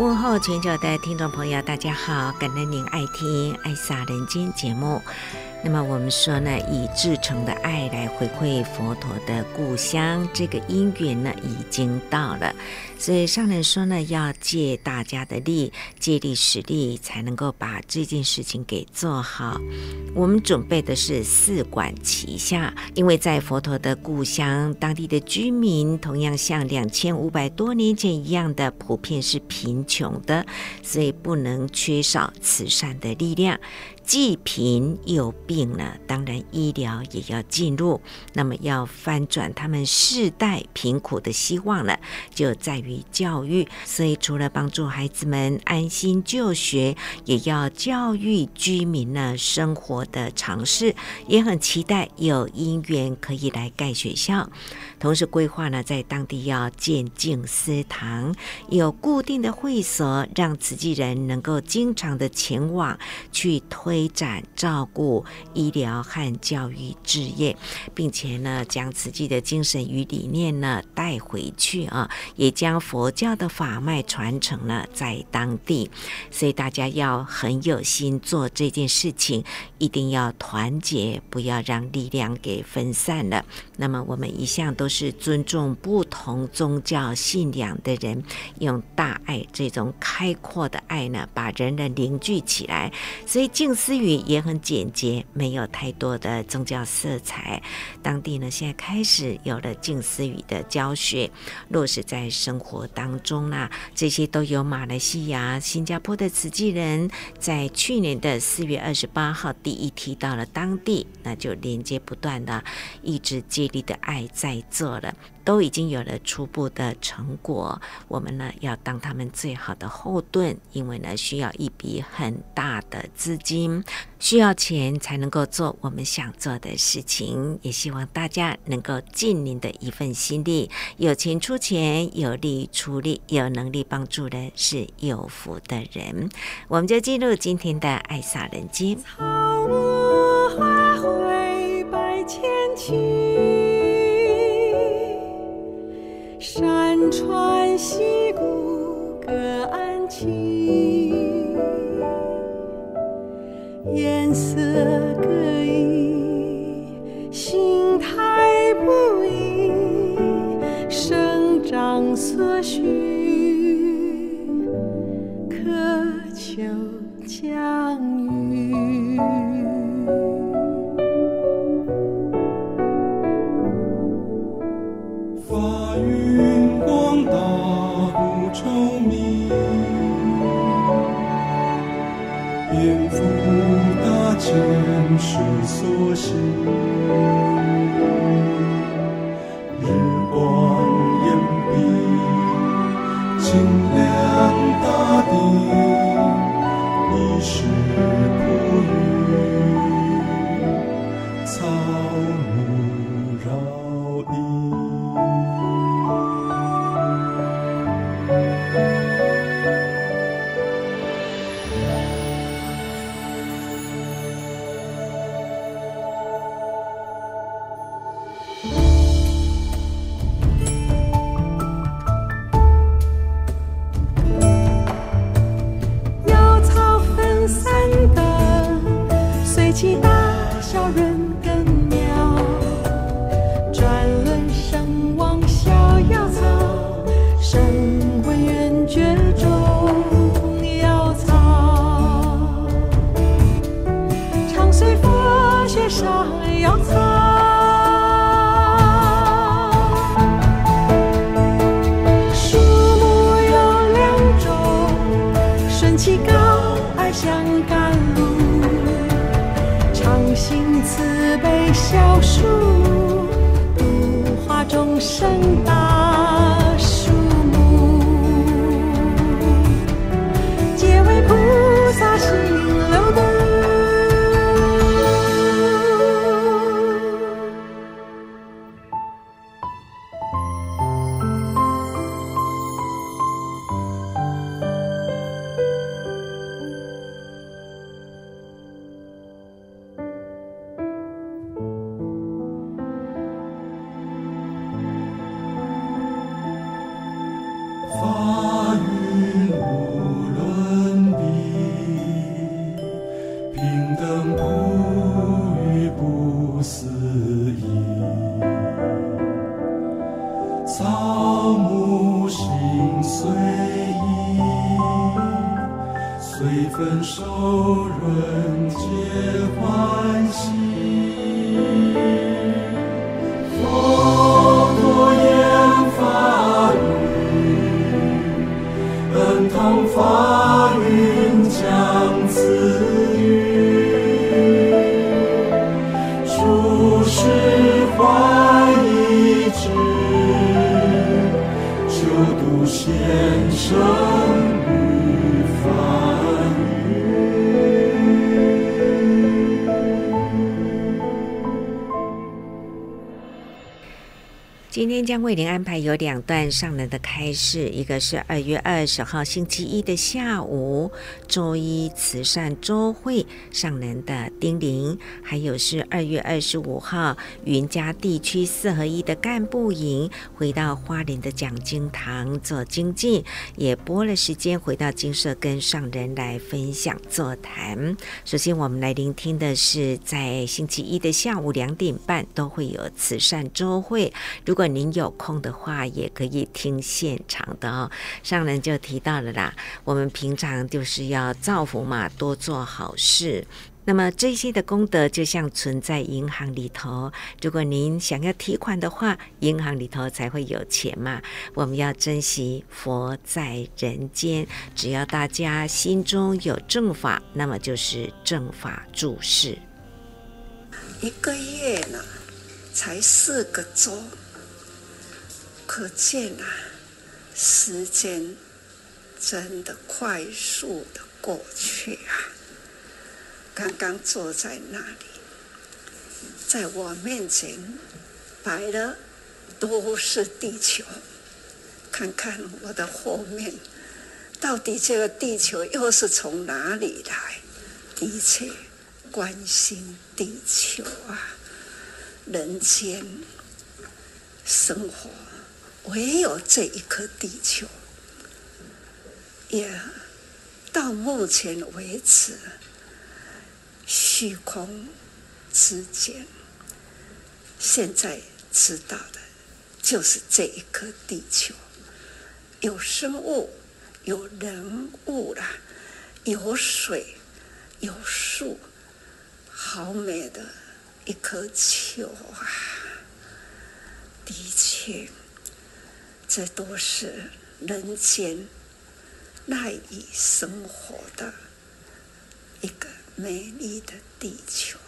[0.00, 5.02] 问候全球的听众朋友，大家好，感恩您爱听《爱洒人间》节目。
[5.62, 12.54] 那么我们说呢，以至诚的爱来回馈佛陀的故乡，这个因缘呢已经到了。
[12.98, 19.60] 所以上人说呢，要借大家的力，借力使力，才能够把这件事情给做好。
[20.14, 30.44] 我们准备的是四管齐下，因为在佛陀的故乡，当地的居民同样像两千五百多年前一样的，普遍是贫穷的，
[30.82, 33.58] 所以不能缺少慈善的力量。
[34.10, 38.00] 既贫又病了，当然医疗也要进入。
[38.32, 41.96] 那么要翻转他们世代贫苦的希望了，
[42.34, 43.68] 就在于教育。
[43.84, 50.92] 所以除了帮助孩子们安心就学，也要教育居民呢生活的常识。
[51.28, 54.50] 也很期待有因缘可以来盖学校，
[54.98, 58.34] 同时规划呢在当地要建静思堂，
[58.70, 62.98] 有固定的会所，让慈济人能够经常的前往
[63.30, 63.99] 去推。
[64.00, 65.22] 开展照顾
[65.52, 67.54] 医疗和教育事业，
[67.94, 75.90] 并且呢，将慈济的精神与理念呢带回去啊，也将佛教的法脉传承了在当地。
[76.30, 79.44] 所以大家要很有心做这件事情，
[79.76, 83.44] 一定要团结，不要让力量给分散了。
[83.76, 88.22] 那么我们一向都是尊重不同宗教信仰的人，
[88.60, 92.90] 用大爱这种开阔的爱呢，把人人凝聚起来。
[93.26, 97.62] 所以静思语也很简洁，没有太多的宗教色彩。
[98.02, 101.30] 当地呢，现在开始有了静思语的教学，
[101.68, 103.70] 落实在生活当中啦。
[103.94, 112.62] 这些都由马来西亚、新加坡的慈济人在去年的四月二十八号第一梯到了当地，那就连接不断的，
[113.02, 115.14] 一直接力的爱在做了。
[115.44, 123.84] 都已经有了初步的成果，我们呢要当他们最好的后盾，因为呢需要一笔很大的资金，
[124.18, 127.58] 需要钱才能够做我们想做的事情。
[127.62, 136.28] 也希望大家能够尽您的一份心力，有钱出钱，有力出力，有能力帮助的是有福的人。
[136.68, 138.96] 我们就进入今天的爱洒人间。
[138.96, 142.42] 草木花卉百千
[142.76, 143.59] 顷
[146.40, 149.30] 山川溪谷各
[149.64, 150.26] 安栖，
[153.92, 154.56] 颜色
[155.22, 155.28] 各
[155.62, 156.86] 异，
[157.30, 159.70] 形态不一，
[160.88, 162.80] 生长所需，
[165.50, 165.58] 渴
[166.34, 166.62] 求
[182.80, 183.30] 降雨。
[184.40, 184.56] 前
[185.18, 185.36] 世
[185.66, 186.34] 所行，
[304.20, 304.60] 将为您
[355.60, 360.90] 安排有两段上人的开示，一个是二月二十号星期一的下午，
[361.30, 367.16] 周一慈善周会上人的叮咛，还有是二月二十五号
[367.46, 373.24] 云嘉地区四合一的干部营，回到花莲的讲经堂做精进，
[373.56, 377.96] 也拨了时间回到精舍跟上人来分享座谈。
[378.26, 384.12] 首先，我们来聆听的是在星期一的下午两点半都会有慈善周会，
[384.44, 384.90] 如果您。
[384.90, 387.88] 有空的话，也可以听现场的哦。
[388.24, 389.54] 上人就提到了啦，
[389.84, 393.46] 我们平常就是要造福嘛，多做好事。
[393.86, 397.10] 那么这些的功德就像存在银行里头，
[397.42, 401.20] 如果您想要提款的话，银行里头才会有钱嘛。
[401.54, 404.46] 我们要珍惜佛在人间，
[404.76, 409.58] 只要大家心中有正法，那么就是正法住世。
[411.00, 411.98] 一个月呢，
[412.72, 413.98] 才四个周。
[415.66, 416.44] 可见啊，
[417.34, 418.36] 时间
[419.18, 422.32] 真的快速的过去啊！
[423.54, 425.06] 刚刚坐在那里，
[426.46, 427.78] 在我面前
[428.42, 428.96] 摆的
[429.58, 430.84] 都是地球，
[431.92, 433.54] 看看我的后面，
[434.40, 437.40] 到底这个地球又是从哪里来？
[437.96, 438.50] 的确，
[439.10, 441.36] 关心地球啊，
[442.24, 443.04] 人间
[444.44, 445.10] 生活。
[445.84, 447.66] 唯有这一颗地球，
[449.48, 449.70] 也
[450.72, 452.38] 到目前为止，
[453.86, 454.88] 虚空
[455.52, 456.26] 之间，
[457.58, 458.20] 现在
[458.52, 459.20] 知道的，
[459.82, 461.54] 就是这一颗地球，
[462.60, 463.50] 有生物，
[464.04, 465.52] 有人物啦，
[466.24, 467.16] 有水，
[467.80, 468.58] 有树，
[469.50, 470.46] 好美的
[471.04, 472.48] 一颗球啊！
[474.24, 475.08] 的确。
[476.32, 478.46] 这都是人间
[479.46, 481.32] 赖以生活的
[482.60, 484.78] 一个美丽的地球，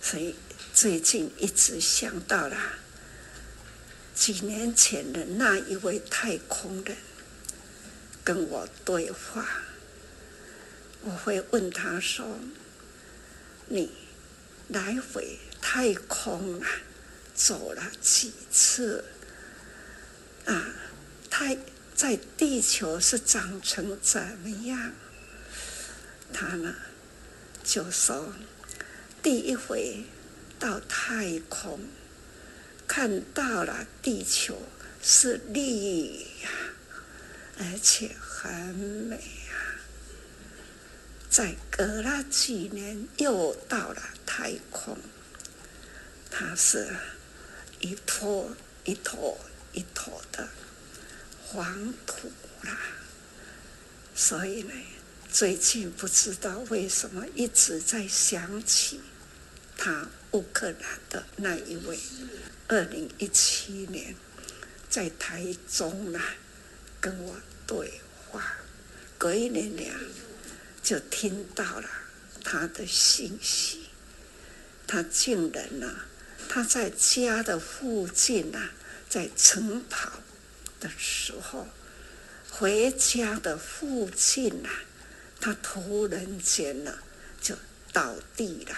[0.00, 0.34] 所以
[0.74, 2.56] 最近一直想到了
[4.14, 6.96] 几年前的那一位太空人
[8.24, 9.62] 跟我对话，
[11.02, 12.38] 我会问他说
[13.68, 13.90] ：“你
[14.68, 16.68] 来回太空啊，
[17.34, 19.04] 走了几次？”
[20.44, 20.74] 啊，
[21.30, 21.56] 他
[21.94, 24.92] 在地球是长成怎么样？
[26.32, 26.74] 他呢
[27.62, 28.34] 就说，
[29.22, 30.04] 第一回
[30.58, 31.80] 到太空，
[32.86, 34.60] 看到了地球
[35.02, 36.50] 是绿呀，
[37.58, 39.78] 而且很美啊。
[41.30, 44.98] 再隔了几年，又到了太空，
[46.30, 46.96] 它是
[47.80, 49.38] 一坨一坨。
[49.74, 50.50] 一坨的
[51.52, 52.32] 黄土
[52.62, 52.78] 啦，
[54.14, 54.72] 所以呢，
[55.30, 59.02] 最近不知道为什么一直在想起
[59.76, 61.98] 他乌克兰的那一位，
[62.68, 64.14] 二零一七年
[64.88, 66.18] 在台中呢
[66.98, 68.54] 跟我对话，
[69.18, 69.94] 隔一年
[70.82, 71.90] 就听到了
[72.42, 73.88] 他的信息，
[74.86, 75.96] 他竟然呢
[76.48, 78.70] 他在家的附近啊，
[79.10, 80.12] 在晨跑
[80.82, 81.68] 的时候，
[82.50, 84.70] 回家的父亲啊，
[85.40, 86.98] 他突然间呢
[87.40, 87.54] 就
[87.92, 88.76] 倒地了，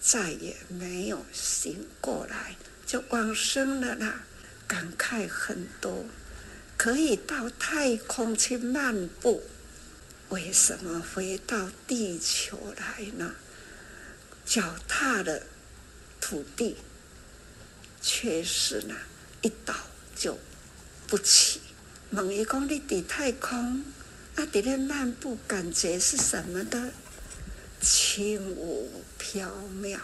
[0.00, 4.24] 再也没有醒过来，就往生了啦。
[4.66, 6.06] 感慨很多，
[6.78, 9.44] 可以到太空去漫步，
[10.30, 13.34] 为什么回到地球来呢？
[14.44, 15.46] 脚踏的
[16.20, 16.76] 土地，
[18.00, 18.96] 却是呢
[19.42, 19.74] 一倒
[20.16, 20.38] 就
[21.06, 21.60] 不起。
[22.10, 23.84] 问伊讲你伫太空，
[24.36, 26.92] 啊，伫咧漫步，感觉是什么的？
[27.80, 29.46] 轻舞缥
[29.82, 29.98] 缈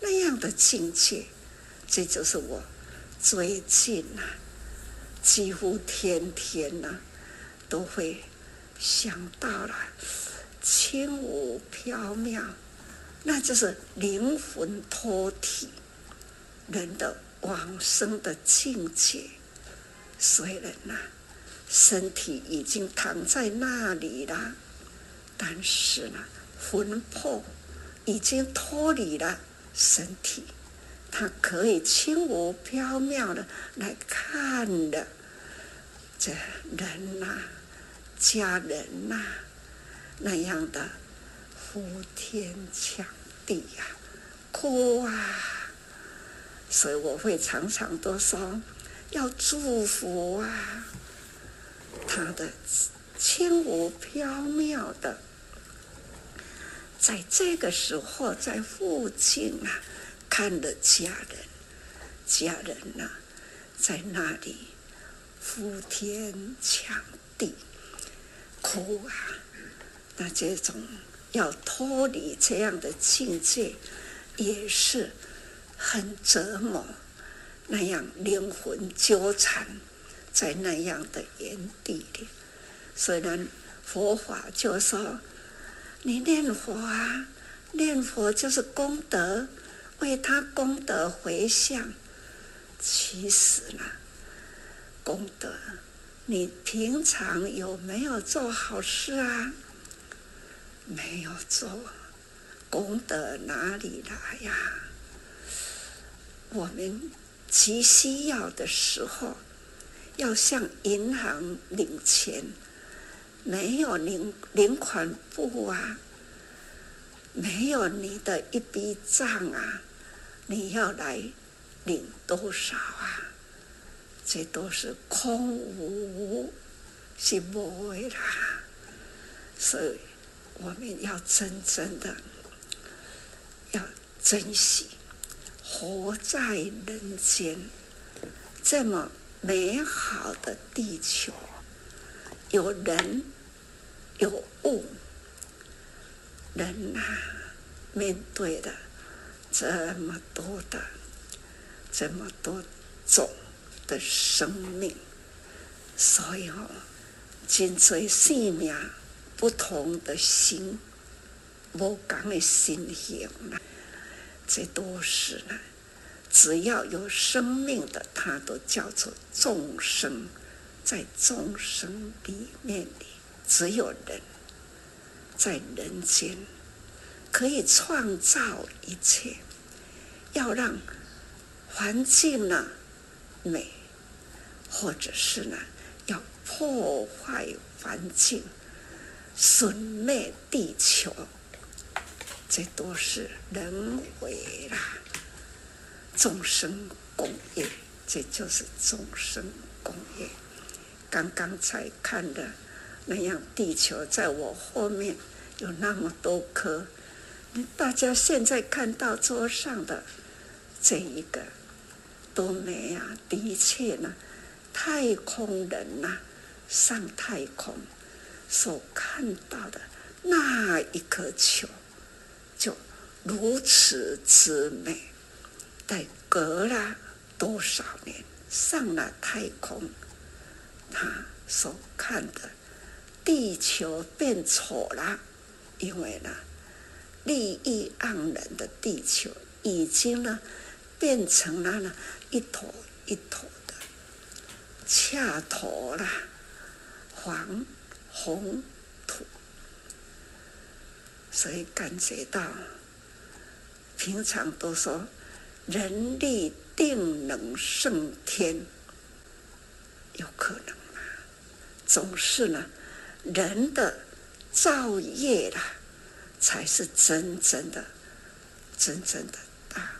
[0.00, 1.26] 那样的境界，
[1.86, 2.62] 这就是我。
[3.20, 4.22] 最近呐，
[5.22, 6.98] 几乎天天呐，
[7.68, 8.22] 都会
[8.78, 9.74] 想到了
[10.62, 12.42] 轻舞缥缈，
[13.24, 15.68] 那就是灵魂脱体，
[16.68, 19.24] 人的往生的境界。
[20.18, 20.96] 虽然呐，
[21.68, 24.54] 身体已经躺在那里了，
[25.36, 26.24] 但是呢，
[26.58, 27.44] 魂魄
[28.04, 29.38] 已经脱离了
[29.72, 30.44] 身体。
[31.10, 33.46] 他可以轻无缥缈的
[33.76, 35.06] 来看的，
[36.18, 36.32] 这
[36.76, 37.38] 人呐、
[38.18, 39.24] 家人呐、
[40.18, 40.90] 那样的
[41.72, 43.06] 呼天抢
[43.46, 43.96] 地呀、啊，
[44.52, 45.70] 哭啊！
[46.68, 48.60] 所以我会常常都说
[49.10, 50.86] 要祝福啊，
[52.06, 52.50] 他的
[53.18, 55.18] 轻无缥缈的，
[56.98, 59.80] 在这个时候在附近啊。
[60.30, 61.38] 看着家人，
[62.24, 63.10] 家人呐、
[63.76, 64.56] 在那里
[65.42, 67.02] 呼天抢
[67.36, 67.54] 地，
[68.60, 69.12] 哭啊！
[70.18, 70.76] 那这种
[71.32, 73.74] 要脱离这样的境界，
[74.36, 75.10] 也是
[75.76, 76.86] 很折磨。
[77.68, 79.66] 那样灵魂纠缠
[80.32, 82.28] 在那样的原地里。
[82.94, 83.46] 虽然
[83.84, 85.20] 佛法就说，
[86.02, 87.26] 你念佛啊，
[87.72, 89.48] 念佛就是功德。
[90.00, 91.92] 为他功德回向，
[92.78, 93.82] 其实呢，
[95.02, 95.52] 功德，
[96.26, 99.52] 你平常有没有做好事啊？
[100.86, 101.68] 没有做，
[102.70, 104.54] 功德哪里来呀？
[106.50, 107.10] 我们
[107.50, 109.36] 急需要的时候，
[110.16, 112.44] 要向银行领钱，
[113.44, 115.98] 没有领领款簿啊，
[117.32, 119.82] 没有你的一笔账啊。
[120.46, 121.22] 你要来
[121.84, 123.22] 领多少啊？
[124.24, 126.52] 这都是空无，
[127.18, 128.62] 是无的啦。
[129.58, 129.98] 所以
[130.54, 132.14] 我们要真正的
[133.72, 133.82] 要
[134.22, 134.88] 珍惜
[135.70, 136.56] 活在
[136.86, 137.58] 人间
[138.62, 139.10] 这么
[139.42, 141.32] 美好的地球，
[142.50, 143.22] 有人
[144.18, 144.30] 有
[144.64, 144.84] 物，
[146.54, 147.18] 人呐、啊，
[147.92, 148.72] 面对的。
[149.50, 150.78] 这么多的，
[151.90, 152.62] 这么多
[153.06, 153.30] 种
[153.86, 154.94] 的生命，
[155.96, 156.70] 所以哦，
[157.46, 158.76] 真多生命
[159.38, 160.78] 不同的心，
[161.72, 163.58] 无同的心形啦，
[164.48, 165.60] 这都是呢。
[166.30, 170.26] 只要有生命的，它都叫做众生，
[170.84, 173.06] 在众生里面里，
[173.46, 174.20] 只有人，
[175.36, 176.36] 在人间。
[177.30, 179.36] 可以创造一切，
[180.32, 180.78] 要让
[181.68, 182.66] 环境呢
[183.42, 183.70] 美，
[184.70, 185.56] 或者是呢
[186.06, 188.42] 要破坏环境、
[189.36, 191.14] 损灭地球，
[192.48, 194.78] 这都是人为啦。
[196.16, 197.66] 众生共业，
[198.06, 199.44] 这就是众生
[199.82, 200.28] 共业。
[201.10, 202.50] 刚刚才看的
[203.06, 205.16] 那样，地球在我后面
[205.58, 206.86] 有那么多颗。
[207.76, 210.04] 大家现在看到桌上的
[210.82, 211.42] 这一个
[212.34, 213.16] 多美啊！
[213.28, 214.14] 的确呢，
[214.72, 216.18] 太空人呐、
[216.68, 217.74] 上太空
[218.48, 219.80] 所看到的
[220.22, 221.66] 那一颗球，
[223.28, 225.02] 如此之美。
[225.86, 226.96] 但隔了
[227.38, 229.90] 多少年上了太空，
[230.90, 232.50] 他所看的
[233.24, 235.20] 地球变丑了，
[235.78, 236.30] 因为呢。
[237.24, 239.30] 利益盎然的地球，
[239.62, 240.40] 已经呢
[240.98, 241.92] 变成了呢
[242.30, 242.72] 一坨
[243.04, 243.74] 一坨的
[244.86, 246.08] 恰坨了
[247.14, 247.66] 黄
[248.10, 248.62] 红
[249.06, 249.26] 土，
[251.30, 252.40] 所以感觉到
[253.98, 255.06] 平常都说
[255.66, 258.64] 人力定能胜天，
[260.14, 261.00] 有可能吗？
[261.84, 262.64] 总是呢，
[263.24, 263.98] 人的
[264.52, 265.72] 造业啦，
[266.40, 267.84] 才是真正的、
[268.78, 269.38] 真正的
[269.68, 269.96] 大，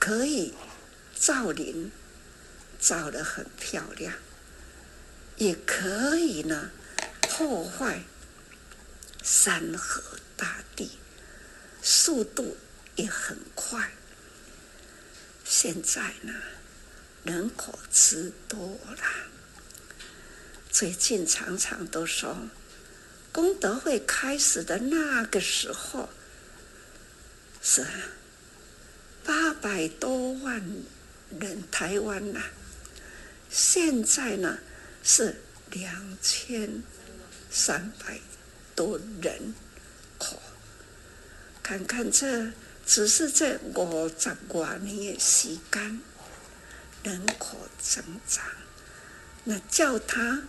[0.00, 0.52] 可以
[1.14, 1.92] 造林，
[2.80, 4.12] 造得很漂亮，
[5.36, 6.70] 也可以呢
[7.22, 8.02] 破坏
[9.22, 10.02] 山河
[10.36, 10.90] 大地，
[11.88, 12.56] 速度
[12.96, 13.92] 也很快。
[15.44, 16.34] 现在呢，
[17.22, 19.04] 人口之多了，
[20.68, 22.36] 最近常常都说，
[23.30, 26.08] 功德会开始的那个时候
[27.62, 27.86] 是
[29.22, 30.60] 八百多万
[31.38, 32.42] 人台湾呐，
[33.48, 34.58] 现在呢
[35.04, 35.40] 是
[35.70, 36.82] 两千
[37.48, 38.18] 三百
[38.74, 39.54] 多人，
[41.66, 42.52] 看看这。
[42.86, 46.00] 只是这五十多年的时间，
[47.02, 48.44] 人口增长，
[49.42, 50.44] 那叫他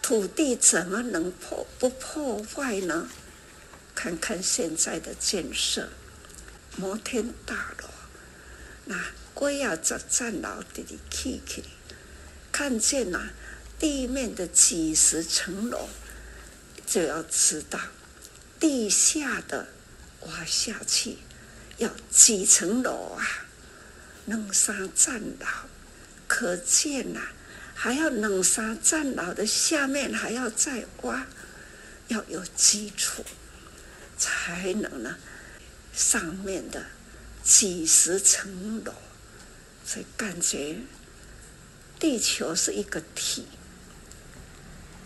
[0.00, 3.10] 土地怎么能破不破坏呢？
[3.94, 5.90] 看看现在的建设，
[6.76, 7.90] 摩天大楼，
[8.86, 8.98] 那
[9.34, 11.64] 龟啊这站楼的的起起，
[12.50, 13.30] 看见呐、啊、
[13.78, 15.90] 地面的几十层楼，
[16.86, 17.78] 就要知道
[18.58, 19.68] 地下的
[20.26, 21.18] 挖下去。
[21.78, 23.26] 要几层楼啊？
[24.26, 25.46] 两三站楼，
[26.26, 27.32] 可见呐、啊，
[27.74, 31.26] 还要两三站楼的下面还要再挖，
[32.08, 33.24] 要有基础，
[34.16, 35.16] 才能呢，
[35.92, 36.86] 上面的
[37.42, 38.94] 几十层楼，
[39.84, 40.78] 所以感觉
[41.98, 43.46] 地球是一个体，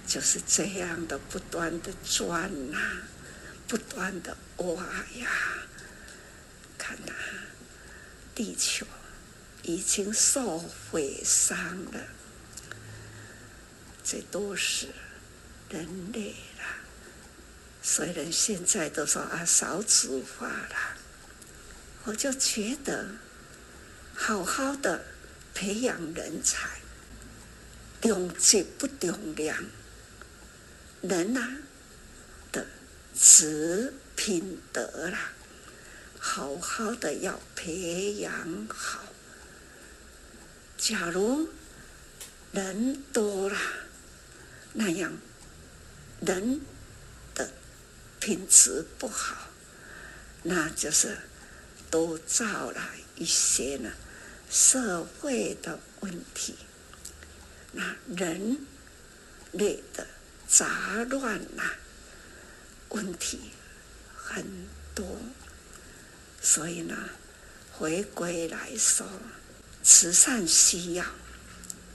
[0.07, 2.79] 就是这样的不断的转呐、
[3.67, 4.85] 不断的哇
[5.17, 5.31] 呀。
[6.77, 7.13] 看呐，
[8.35, 8.87] 地球
[9.63, 12.01] 已经受毁伤了，
[14.03, 14.89] 这都是
[15.69, 16.79] 人类啦。
[17.83, 20.97] 虽然现在都说啊少子化了，
[22.05, 23.07] 我就觉得
[24.15, 25.05] 好好的
[25.53, 26.81] 培养人才，
[28.01, 29.65] 重质不重量，
[31.03, 31.57] 人呐
[32.53, 32.67] 的
[33.15, 35.31] 质品德啦。
[36.19, 39.05] 好好的要培养好。
[40.77, 41.49] 假如
[42.51, 43.57] 人多了，
[44.73, 45.13] 那样
[46.21, 46.61] 人
[47.37, 47.49] 的
[48.19, 49.51] 品质不好，
[50.43, 51.17] 那就是
[51.89, 53.93] 都造了一些呢
[54.51, 56.57] 社会的问题。
[57.71, 58.67] 那人
[59.53, 60.05] 类的
[60.49, 61.63] 杂乱呐，
[62.89, 63.53] 问题
[64.29, 64.45] 很
[64.95, 65.19] 多。
[66.41, 66.95] 所以呢，
[67.73, 69.07] 回归来说，
[69.83, 71.05] 慈善需要，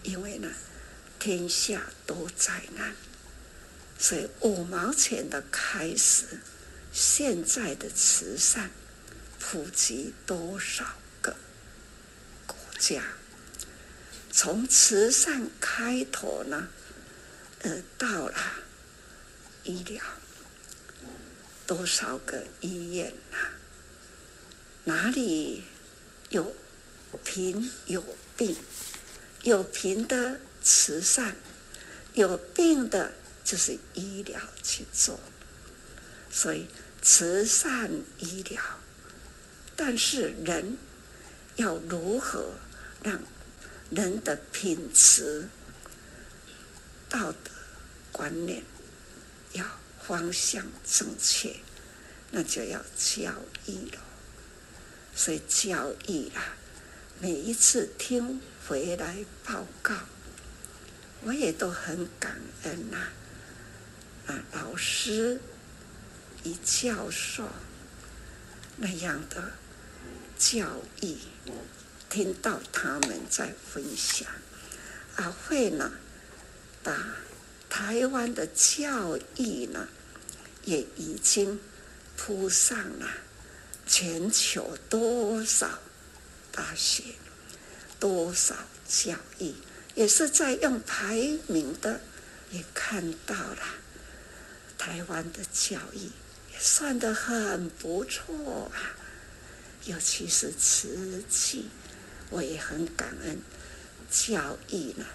[0.02, 0.50] 因为呢，
[1.20, 2.96] 天下都灾难，
[3.98, 6.40] 所以五毛钱的开始，
[6.92, 8.72] 现在的慈善
[9.40, 10.86] 普及多少
[11.22, 11.36] 个
[12.46, 13.04] 国家？
[14.32, 16.68] 从慈善开头呢，
[17.60, 18.36] 呃，到了
[19.64, 20.04] 医疗，
[21.76, 23.50] 多少个医院啊？
[24.84, 25.64] 哪里
[26.30, 26.56] 有
[27.24, 28.04] 贫有
[28.38, 28.56] 病，
[29.42, 31.36] 有贫的慈善，
[32.14, 33.12] 有病的
[33.44, 35.20] 就是医疗去做。
[36.30, 36.68] 所以
[37.02, 38.62] 慈善医疗，
[39.76, 40.78] 但是人
[41.56, 42.52] 要如何
[43.02, 43.20] 让
[43.90, 45.50] 人的品质、
[47.10, 47.50] 道德
[48.12, 48.62] 观念
[49.54, 49.66] 要
[50.08, 51.56] 方向正确，
[52.32, 53.34] 那就要教
[53.68, 54.00] 育了。
[55.16, 56.58] 所以教育啊，
[57.20, 59.96] 每一次听回来报告，
[61.22, 63.10] 我也都很感恩呐。
[64.28, 65.40] 啊，老师
[66.44, 67.48] 与教授
[68.78, 69.52] 那样的
[70.38, 71.18] 教育，
[72.10, 74.28] 听到他们在分享，
[75.16, 75.92] 啊，会呢，
[76.82, 76.98] 把
[77.76, 79.88] 台湾的教育呢，
[80.64, 81.60] 也已经
[82.16, 83.08] 铺上了。
[83.88, 85.80] 全球多少
[86.52, 87.04] 大学，
[88.00, 88.56] 多少
[88.88, 89.56] 教育，
[89.96, 91.16] 也是在用排
[91.48, 92.00] 名的，
[92.52, 93.64] 也看到了
[94.78, 96.12] 台湾的教育
[96.54, 98.94] 也算得很不错啊，
[99.86, 101.66] 尤其是慈济，
[102.30, 103.42] 我也很感恩，
[104.12, 105.06] 教育呢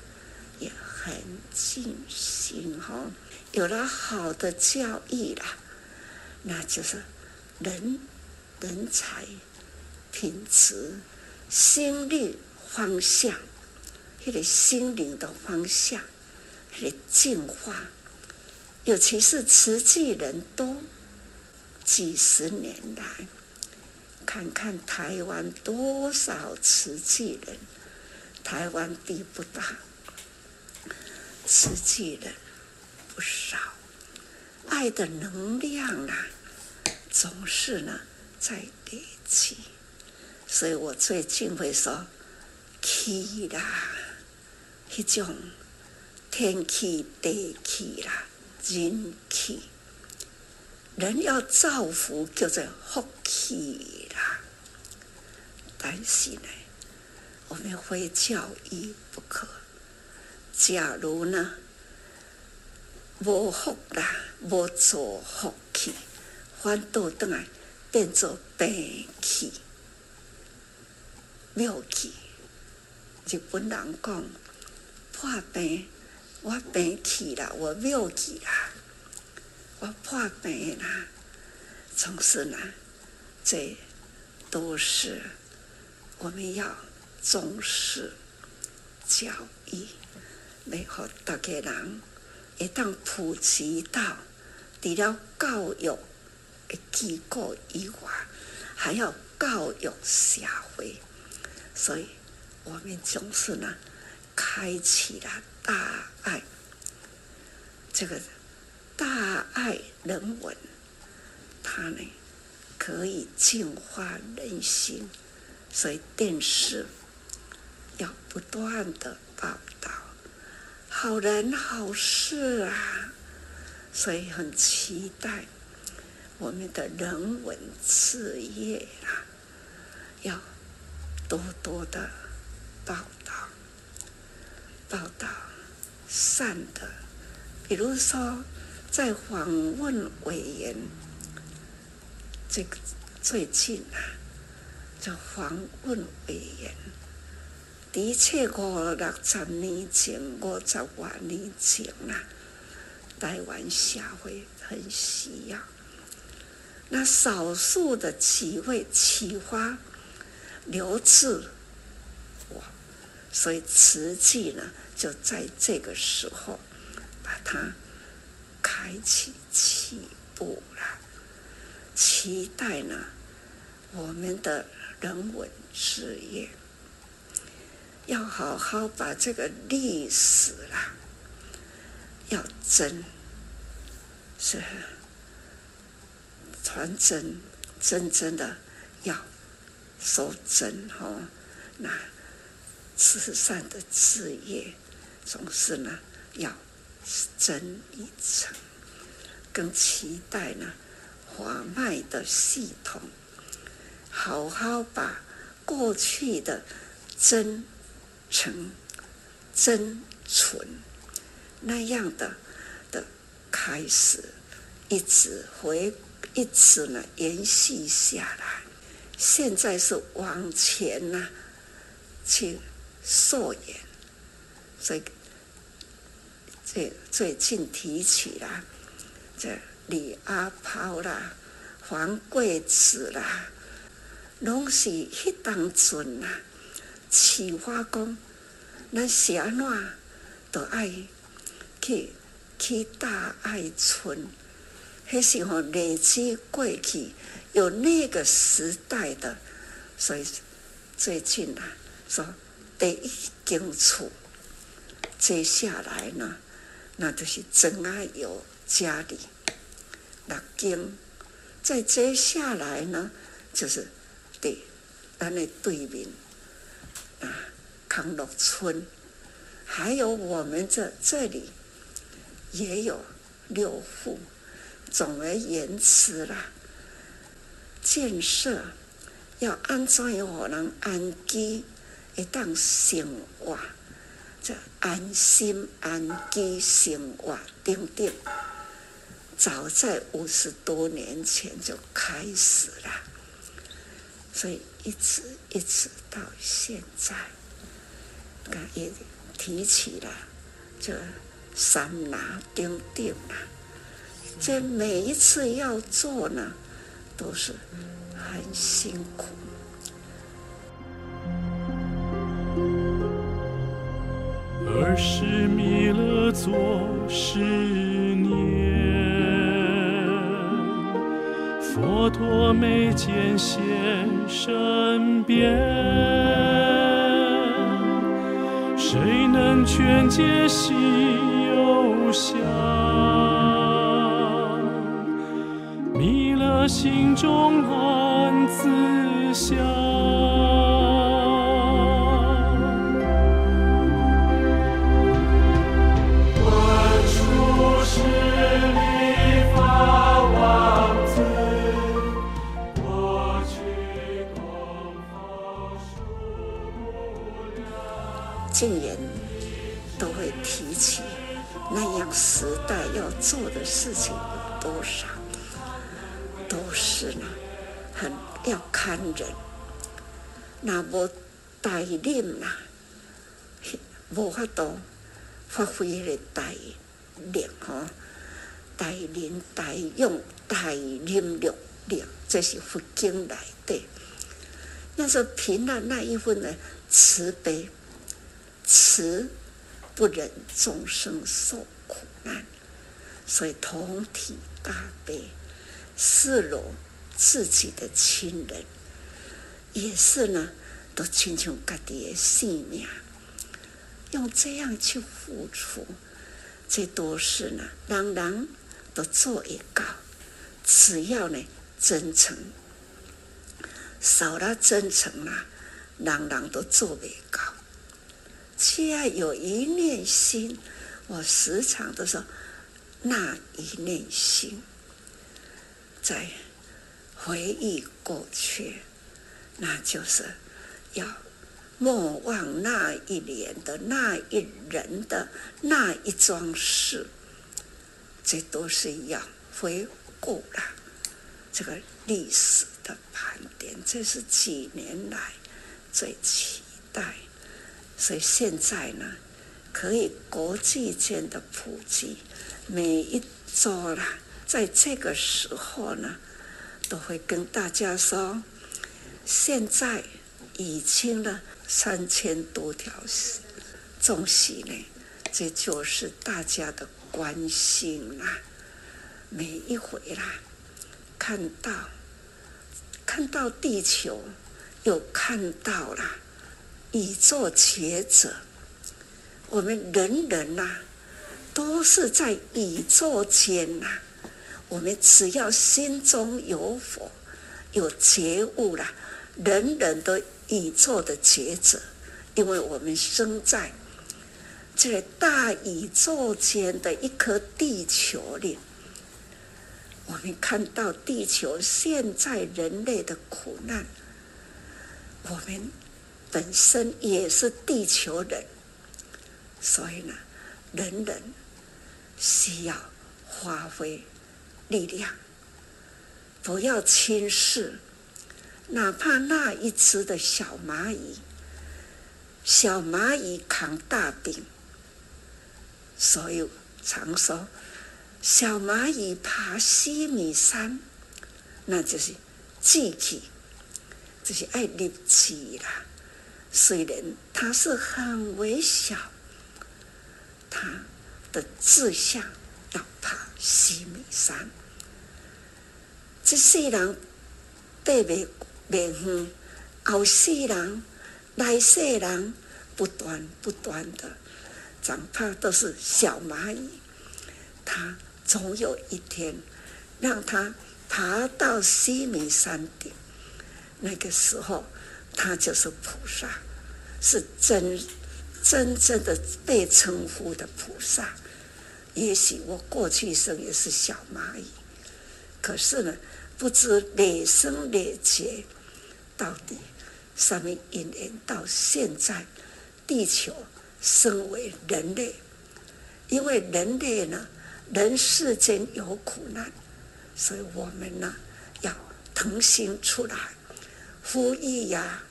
[0.59, 0.69] 也
[1.03, 1.15] 很
[1.55, 3.11] 尽心哈，
[3.53, 5.57] 有了好的教育啦，
[6.43, 7.03] 那就是
[7.61, 8.01] 人。
[8.61, 9.25] 人才
[10.11, 10.99] 品质、
[11.49, 12.37] 心力
[12.69, 13.33] 方向，
[14.25, 16.03] 那个心灵的方向，
[16.75, 17.85] 那个净化，
[18.83, 20.83] 尤其是慈济人多，
[21.85, 23.29] 几十年来，
[24.27, 27.57] 看看台湾多少慈济人，
[28.43, 29.77] 台湾地不大，
[31.51, 32.35] 慈济人
[33.15, 33.57] 不少，
[34.69, 36.27] 爱的能量啊，
[37.11, 38.01] 总是呢
[38.39, 39.57] 在累积。
[40.47, 42.05] 所以我最近会说，
[42.83, 43.63] 气啦，
[44.95, 45.35] 一种
[46.31, 48.27] 天气、地气啦，
[48.67, 49.63] 人气，
[50.97, 54.41] 人要造福叫做福气啦。
[55.79, 56.49] 但是呢，
[57.49, 59.49] 我们非教育不可。
[60.59, 61.55] 假如呢，
[63.21, 65.95] 无福啦，无做福气，
[66.61, 67.47] 反倒转来
[67.93, 69.53] 变做病气。
[71.55, 72.11] 庙去，
[73.31, 74.25] 日本人讲
[75.13, 75.87] 破病，
[76.43, 78.51] 我病去了，我庙去了，
[79.79, 81.07] 我破病啦，
[81.95, 82.59] 总是呢，
[83.45, 83.77] 这
[84.51, 85.23] 都是
[86.19, 86.75] 我们要
[87.23, 88.13] 重视
[89.07, 89.33] 教
[89.67, 89.87] 育，
[90.71, 92.01] 来让大家人
[92.59, 94.19] 一旦普及到，
[94.83, 95.99] 除了教育
[96.69, 98.11] 的机构以外，
[98.77, 100.43] 还要教育社
[100.77, 100.97] 会。
[101.75, 102.07] 所以，
[102.65, 103.77] 我们总是呢，
[104.37, 105.31] 开启了
[105.63, 106.43] 大爱。
[107.93, 108.21] 这个
[108.97, 110.57] 大爱人文，
[111.63, 112.13] 它呢
[112.79, 115.09] 可以净化人心。
[115.71, 116.87] 所以电视
[117.99, 119.91] 要不断的报道
[121.01, 123.13] 好人好事啊。
[123.93, 125.45] 所以很期待
[126.39, 127.57] 我们的人文
[127.87, 129.23] 事业啊，
[130.23, 130.41] 要。
[131.29, 132.11] 多多的
[132.85, 133.33] 报道，
[134.89, 135.29] 报道
[136.09, 136.91] 善的，
[137.69, 138.43] 比如说
[138.91, 139.47] 在访
[139.79, 140.75] 问委员，
[142.49, 142.77] 这个
[143.21, 144.01] 最近啊，
[144.99, 146.75] 就访问委员，
[147.93, 152.25] 的确五六十年前、五十多年前啊，
[153.19, 155.59] 台湾社会很需要，
[156.91, 159.79] 那少数的几位启发。
[160.67, 161.45] 留志，
[162.51, 162.63] 我，
[163.33, 166.61] 所以瓷器呢，就在这个时候
[167.23, 167.73] 把它
[168.61, 170.03] 开启起
[170.35, 170.83] 步了。
[171.95, 173.07] 期待呢，
[173.93, 174.67] 我们的
[175.01, 176.51] 人文事业
[178.09, 180.93] 要好好把这个历史啦，
[182.31, 183.05] 要真，
[184.39, 184.61] 是
[186.65, 187.41] 传真，
[187.81, 188.57] 真真的
[189.05, 189.17] 要。
[190.01, 191.23] 收真哦，
[191.79, 191.91] 那
[192.97, 194.73] 慈善的事业
[195.25, 195.99] 总是呢
[196.35, 196.57] 要
[197.37, 198.55] 真一层，
[199.53, 200.73] 更期待呢
[201.27, 203.03] 华脉的系统，
[204.09, 205.21] 好好把
[205.65, 206.63] 过去的
[207.19, 207.65] 真
[208.31, 208.71] 诚、
[209.55, 210.67] 真纯
[211.61, 212.37] 那样的
[212.91, 213.05] 的
[213.51, 214.23] 开始，
[214.89, 215.93] 一直回
[216.35, 218.63] 一直呢延续下来。
[219.17, 221.31] 现在是往前呢、啊，
[222.25, 222.59] 去
[223.03, 223.77] 溯源，
[224.81, 225.03] 所以
[226.65, 228.65] 这最近提起了
[229.37, 231.33] 这李阿抛啦、
[231.81, 233.49] 黄桂子啦，
[234.41, 236.29] 拢是迄当阵呐，
[237.11, 238.17] 启发讲，
[238.93, 239.67] 咱是安怎
[240.53, 240.93] 都爱
[241.81, 242.11] 去
[242.59, 244.27] 去大爱村，
[245.11, 247.11] 迄时候累积过去。
[247.53, 249.37] 有那个时代的，
[249.97, 250.25] 所以
[250.97, 251.63] 最近啊，
[252.09, 252.35] 说
[252.79, 253.11] 第一
[253.45, 254.13] 经处，
[255.19, 256.37] 接下来呢，
[256.97, 259.19] 那就是真爱有家里
[260.27, 260.97] 六经，
[261.63, 263.11] 再接下来呢，
[263.55, 263.89] 就是
[264.41, 264.59] 对
[265.19, 266.07] 咱的对面
[267.21, 267.29] 啊
[267.89, 268.87] 康乐村，
[269.65, 271.51] 还有我们这这里
[272.53, 273.01] 也有
[273.49, 274.19] 六户，
[274.91, 276.47] 总而言之啦。
[277.83, 278.65] 建设
[279.39, 281.65] 要安装有可能安居，
[282.17, 283.59] 一旦生活，
[284.43, 288.13] 这安心安居生活等等，
[289.39, 292.91] 早在五十多年前就开始了，
[294.35, 295.21] 所以一直
[295.51, 297.15] 一直到现在，
[298.51, 298.59] 刚
[299.37, 300.09] 提起来
[300.81, 300.95] 就
[301.55, 303.37] 三拿钉钉啊！
[304.41, 306.55] 这每一次要做呢，
[307.19, 307.55] 都是
[308.17, 309.27] 很辛苦。
[314.71, 318.58] 而是弥勒作十年。
[321.81, 323.61] 佛陀眉间现
[324.27, 325.57] 身边，
[328.77, 328.99] 谁
[329.33, 330.77] 能劝解心
[331.55, 332.37] 忧相？
[335.95, 339.88] 弥勒心中暗自想。
[363.71, 365.07] 事情有多少，
[366.49, 367.27] 都是呢，
[367.95, 368.11] 很
[368.47, 369.29] 要看人。
[370.63, 371.09] 那无
[371.61, 372.57] 带领啦，
[374.15, 374.79] 无法度
[375.49, 376.55] 发挥的带
[377.33, 377.91] 领哈，
[378.77, 381.53] 带领带用带领力
[381.89, 383.83] 量，这是佛经来的。
[384.97, 386.55] 要说凭了那一份的
[386.89, 387.69] 慈悲。
[388.71, 389.31] 慈
[389.95, 392.45] 不忍众生受苦难，
[393.29, 394.73] 所以同体大
[395.05, 395.29] 悲，
[395.99, 396.73] 视若
[397.15, 398.65] 自己的亲人，
[399.75, 400.49] 也是呢，
[400.95, 402.89] 都亲像家己的性命，
[404.13, 405.87] 用这样去付出，
[406.67, 408.49] 这都是呢，人人
[408.95, 409.85] 都做得到。
[410.65, 411.45] 只要呢
[411.79, 412.37] 真诚，
[414.01, 415.45] 少了真诚啦，
[415.99, 417.55] 人人都做不到。
[418.57, 420.59] 只要有一念心，
[421.07, 422.25] 我时常都说，
[423.03, 424.63] 那一念心，
[426.03, 426.29] 在
[427.17, 428.77] 回忆过去，
[429.59, 430.25] 那就是
[430.95, 431.07] 要
[431.79, 435.29] 莫忘那一年的那一人的
[435.63, 437.07] 那一桩事，
[438.25, 439.23] 这都是要
[439.59, 439.87] 回
[440.19, 440.63] 顾了
[441.53, 445.33] 这个历史的盘点，这是几年来
[445.93, 447.15] 最期待。
[447.97, 449.17] 所以现在呢，
[449.73, 452.19] 可以国际间的普及，
[452.71, 453.23] 每一
[453.55, 456.17] 周啦，在这个时候呢，
[456.87, 458.43] 都会跟大家说，
[459.25, 460.05] 现在
[460.59, 462.93] 已经了三千多条
[464.03, 464.87] 众生呢，
[465.33, 468.39] 这就是大家的关心啦。
[469.31, 470.35] 每一回啦，
[471.19, 471.73] 看到
[473.07, 474.23] 看到地球，
[474.83, 476.05] 又看到了。
[476.93, 478.37] 宇宙学者，
[479.49, 480.81] 我们人人呐、啊，
[481.59, 483.99] 都是在宇宙间呐。
[484.69, 487.11] 我们只要心中有佛，
[487.73, 488.87] 有觉悟了，
[489.43, 491.81] 人人都宇宙的觉者，
[492.37, 493.73] 因为我们生在
[494.77, 498.57] 这大宇宙间的一颗地球里，
[500.07, 503.85] 我们看到地球现在人类的苦难，
[505.25, 505.73] 我们。
[506.31, 508.45] 本身也是地球人，
[509.63, 510.13] 所以呢，
[510.75, 511.23] 人人
[512.19, 512.77] 需要
[513.43, 514.03] 发挥
[514.69, 515.15] 力量，
[516.43, 517.79] 不要轻视，
[518.69, 521.19] 哪怕那一只的小蚂蚁，
[522.45, 524.45] 小蚂蚁扛大饼，
[525.97, 526.49] 所以
[526.83, 527.47] 常说，
[528.21, 530.81] 小蚂蚁爬西米山，
[531.67, 532.15] 那就是
[532.61, 533.23] 志气，
[534.25, 535.85] 就是爱立志啦。
[536.51, 538.97] 虽然他是很微小，
[540.51, 540.67] 他
[541.39, 542.21] 的志向
[542.73, 544.51] 要爬西米山。
[546.25, 546.97] 这世人
[547.85, 548.27] 爬不
[548.69, 549.27] 不远，
[549.85, 550.83] 后世人
[551.37, 552.35] 来世人
[552.77, 554.17] 不断不断的，
[554.83, 556.69] 长怕都是小蚂蚁。
[557.65, 559.37] 他总有一天
[560.01, 560.55] 让他
[560.89, 562.93] 爬到西米山顶，
[563.81, 564.65] 那个时候。
[565.21, 566.29] 他就是菩萨，
[567.01, 567.81] 是真
[568.41, 571.17] 真正的被称呼的菩萨。
[571.99, 574.45] 也许我过去生也是小蚂蚁，
[575.43, 575.97] 可是呢，
[576.39, 578.45] 不知哪生哪劫
[579.17, 579.57] 到底
[580.15, 582.25] 什么因缘，到现在
[582.87, 583.35] 地球
[583.81, 585.17] 身为人类，
[586.09, 587.27] 因为人类呢，
[587.75, 589.51] 人世间有苦难，
[590.15, 591.17] 所以我们呢
[591.63, 591.75] 要
[592.15, 593.17] 腾心出来
[594.05, 595.03] 呼吁呀。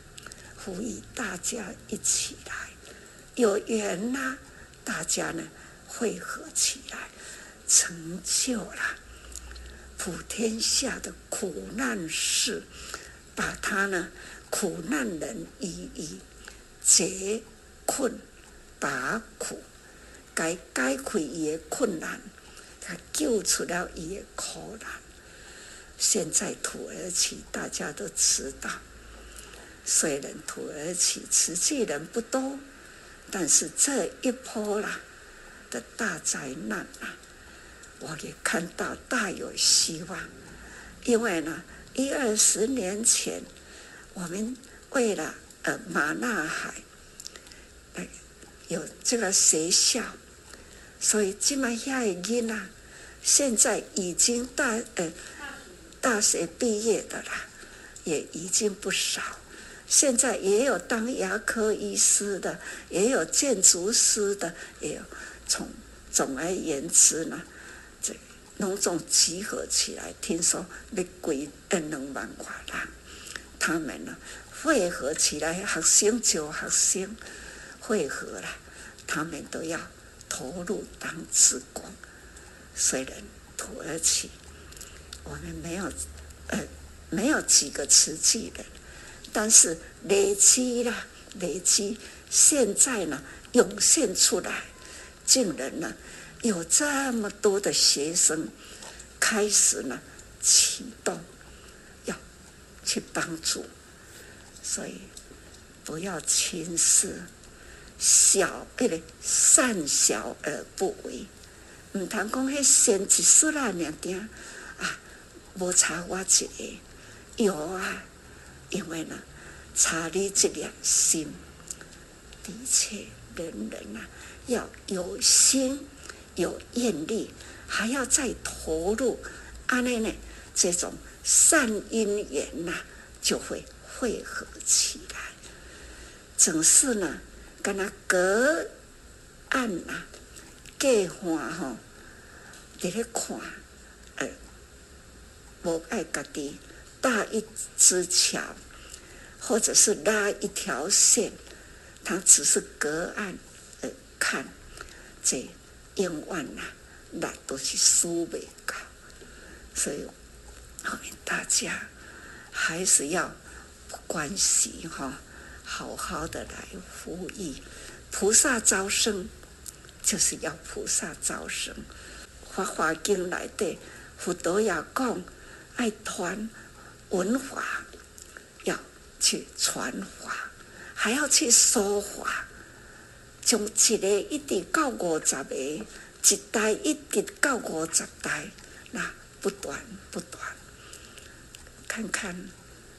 [0.63, 2.53] 呼吁大家一起来，
[3.35, 4.37] 有缘呐、
[4.83, 5.41] 大家呢
[5.97, 7.09] 汇合起来，
[7.67, 8.99] 成就了
[9.97, 12.61] 普天下的苦难事，
[13.35, 14.11] 把他呢
[14.51, 16.19] 苦难人一一
[16.83, 17.41] 解
[17.87, 18.19] 困
[18.79, 19.59] 拔苦，
[20.35, 20.61] 该解
[21.03, 22.21] 开伊的困难，
[22.79, 24.91] 他救出了伊的苦难。
[25.97, 28.69] 现在土耳其大家都知道，
[29.83, 32.59] 虽然土耳其实际人不多，
[33.31, 34.99] 但是这一波啦
[35.69, 37.15] 的大灾难啊，
[37.99, 40.19] 我也看到大有希望。
[41.03, 43.41] 因为呢，一二十年前，
[44.13, 44.55] 我们
[44.91, 46.73] 为了呃马纳海，
[47.95, 48.07] 哎，
[48.67, 50.03] 有这个学校，
[50.99, 52.69] 所以这么下一个呢，
[53.21, 55.11] 现在已经大呃。
[55.99, 57.47] 大学毕业的啦，
[58.03, 59.21] 也已经不少。
[59.87, 65.01] 现在也有当牙科医师的，也有建筑师的，也有
[65.47, 65.69] 从
[66.11, 67.41] 总而言之呢，
[68.01, 68.15] 这
[68.57, 72.87] 农种集合起来，听说要归二两万块啦。
[73.59, 74.17] 他们呢，
[74.61, 77.15] 汇合起来，学生就学生
[77.79, 78.47] 汇合了，
[79.05, 79.79] 他们都要
[80.27, 81.83] 投入当职工。
[82.75, 83.13] 虽然
[83.55, 84.29] 土耳其。
[85.29, 85.91] 我们没有，
[86.47, 86.57] 呃，
[87.09, 88.65] 没有几个瓷器人，
[89.33, 91.05] 但是累积了，
[91.41, 94.63] 累积，现在呢，涌现出来，
[95.27, 95.93] 竟然呢，
[96.41, 98.47] 有这么多的学生
[99.19, 100.01] 开始呢
[100.41, 101.19] 启动，
[102.05, 102.15] 要
[102.83, 103.65] 去帮助，
[104.63, 105.01] 所以
[105.83, 107.21] 不要轻视
[107.99, 111.27] 小，哎，善小而不为，
[111.91, 114.29] 唔通讲迄先一世啦，两点
[114.79, 114.97] 啊。
[115.59, 116.79] 无差我一个，
[117.37, 118.03] 有啊，
[118.69, 119.17] 因为呢，
[119.73, 121.33] 差你这两心，
[122.43, 124.07] 的确，人人啊，
[124.47, 125.87] 要有心，
[126.35, 127.31] 有愿力，
[127.67, 129.19] 还要再投入，
[129.67, 130.11] 安尼呢，
[130.55, 132.73] 这种善因缘呐，
[133.21, 133.63] 就会
[133.99, 135.19] 汇合起来。
[136.35, 137.19] 总是呢，
[137.61, 138.67] 跟那隔
[139.49, 140.03] 岸呐，
[140.79, 141.77] 隔岸吼，
[142.81, 143.39] 在咧看。
[145.63, 146.57] 我爱家己
[147.01, 147.43] 搭一
[147.75, 148.55] 支桥，
[149.37, 151.33] 或者是拉一条线，
[152.05, 153.37] 它只是隔岸
[154.19, 154.45] 看，
[155.23, 155.47] 这
[155.95, 156.61] 永远呐，
[157.11, 158.75] 那都是输未高。
[159.73, 160.05] 所以
[160.83, 161.87] 我们大家
[162.51, 163.31] 还是要
[164.05, 165.13] 关心哈，
[165.63, 166.67] 好好的来
[167.03, 167.55] 呼吁
[168.11, 169.27] 菩萨招生，
[170.01, 171.75] 就是要菩萨招生。
[172.51, 173.77] 法华经来的
[174.17, 175.21] 佛陀要讲。
[175.77, 176.49] 爱传
[177.09, 177.63] 文化，
[178.63, 178.75] 要
[179.19, 180.49] 去传法，
[180.95, 182.46] 还要去说法，
[183.47, 188.51] 从一个一直到五十个，一代一直到五十代，
[188.91, 189.79] 那不断
[190.11, 190.43] 不断。
[191.87, 192.49] 看看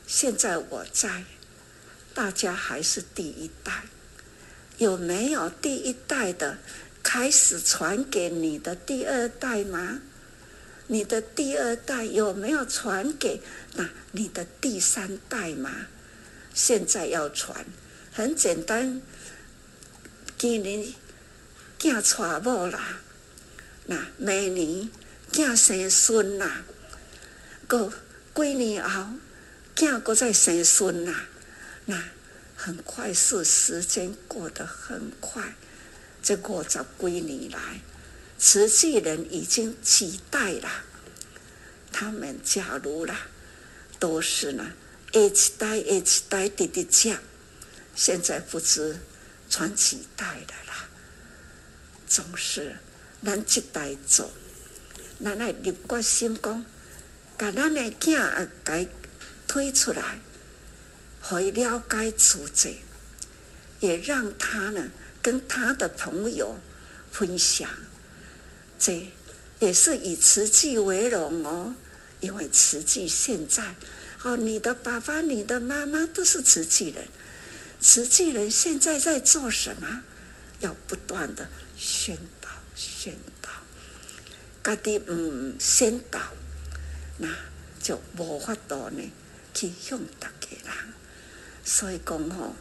[0.06, 1.24] 现在我在，
[2.14, 3.82] 大家还是第一代，
[4.78, 6.56] 有没有第一代的
[7.02, 10.00] 开始传给你的第二代吗？
[10.86, 13.42] 你的第二代有没有传给
[13.74, 15.88] 那你的第三代吗？
[16.54, 17.66] 现在要传，
[18.10, 19.02] 很简单，
[20.38, 20.94] 今年
[21.80, 23.00] 囝娶某啦，
[23.86, 24.88] 那明年
[25.32, 26.62] 囝生孙啦，
[27.66, 27.92] 过
[28.36, 29.14] 几年后
[29.74, 31.24] 囝搁再生孙啦，
[31.86, 32.04] 那
[32.54, 35.56] 很快速，时间过得很快，
[36.22, 37.80] 这过十几年来。
[38.38, 40.70] 慈济人已经几代了，
[41.90, 43.12] 他们加入了，
[43.98, 44.70] 都是呢，
[45.12, 47.18] 一代一代的的讲，
[47.96, 49.00] 现在不知
[49.50, 50.88] 传几代的啦，
[52.06, 52.76] 总是
[53.24, 54.30] 咱这代做，
[55.22, 56.64] 咱来立决心讲，
[57.36, 58.88] 把咱的囝儿给
[59.46, 60.20] 推出来，
[61.20, 62.78] 会了解自己，
[63.80, 64.90] 也让他呢
[65.22, 66.58] 跟他的朋友
[67.10, 67.68] 分享。
[68.78, 69.10] 这
[69.58, 71.74] 也是以慈济为荣哦，
[72.20, 73.74] 因为慈济现在
[74.22, 77.08] 哦，你的爸爸、你的妈妈都是慈济人，
[77.80, 80.02] 慈济人现在在做什么？
[80.60, 83.48] 要不断的宣导、宣导，
[84.64, 86.20] 家己唔宣导，
[87.18, 87.28] 那
[87.80, 89.12] 就无法度呢
[89.54, 90.74] 去向大家人。
[91.64, 92.56] 所以讲哦，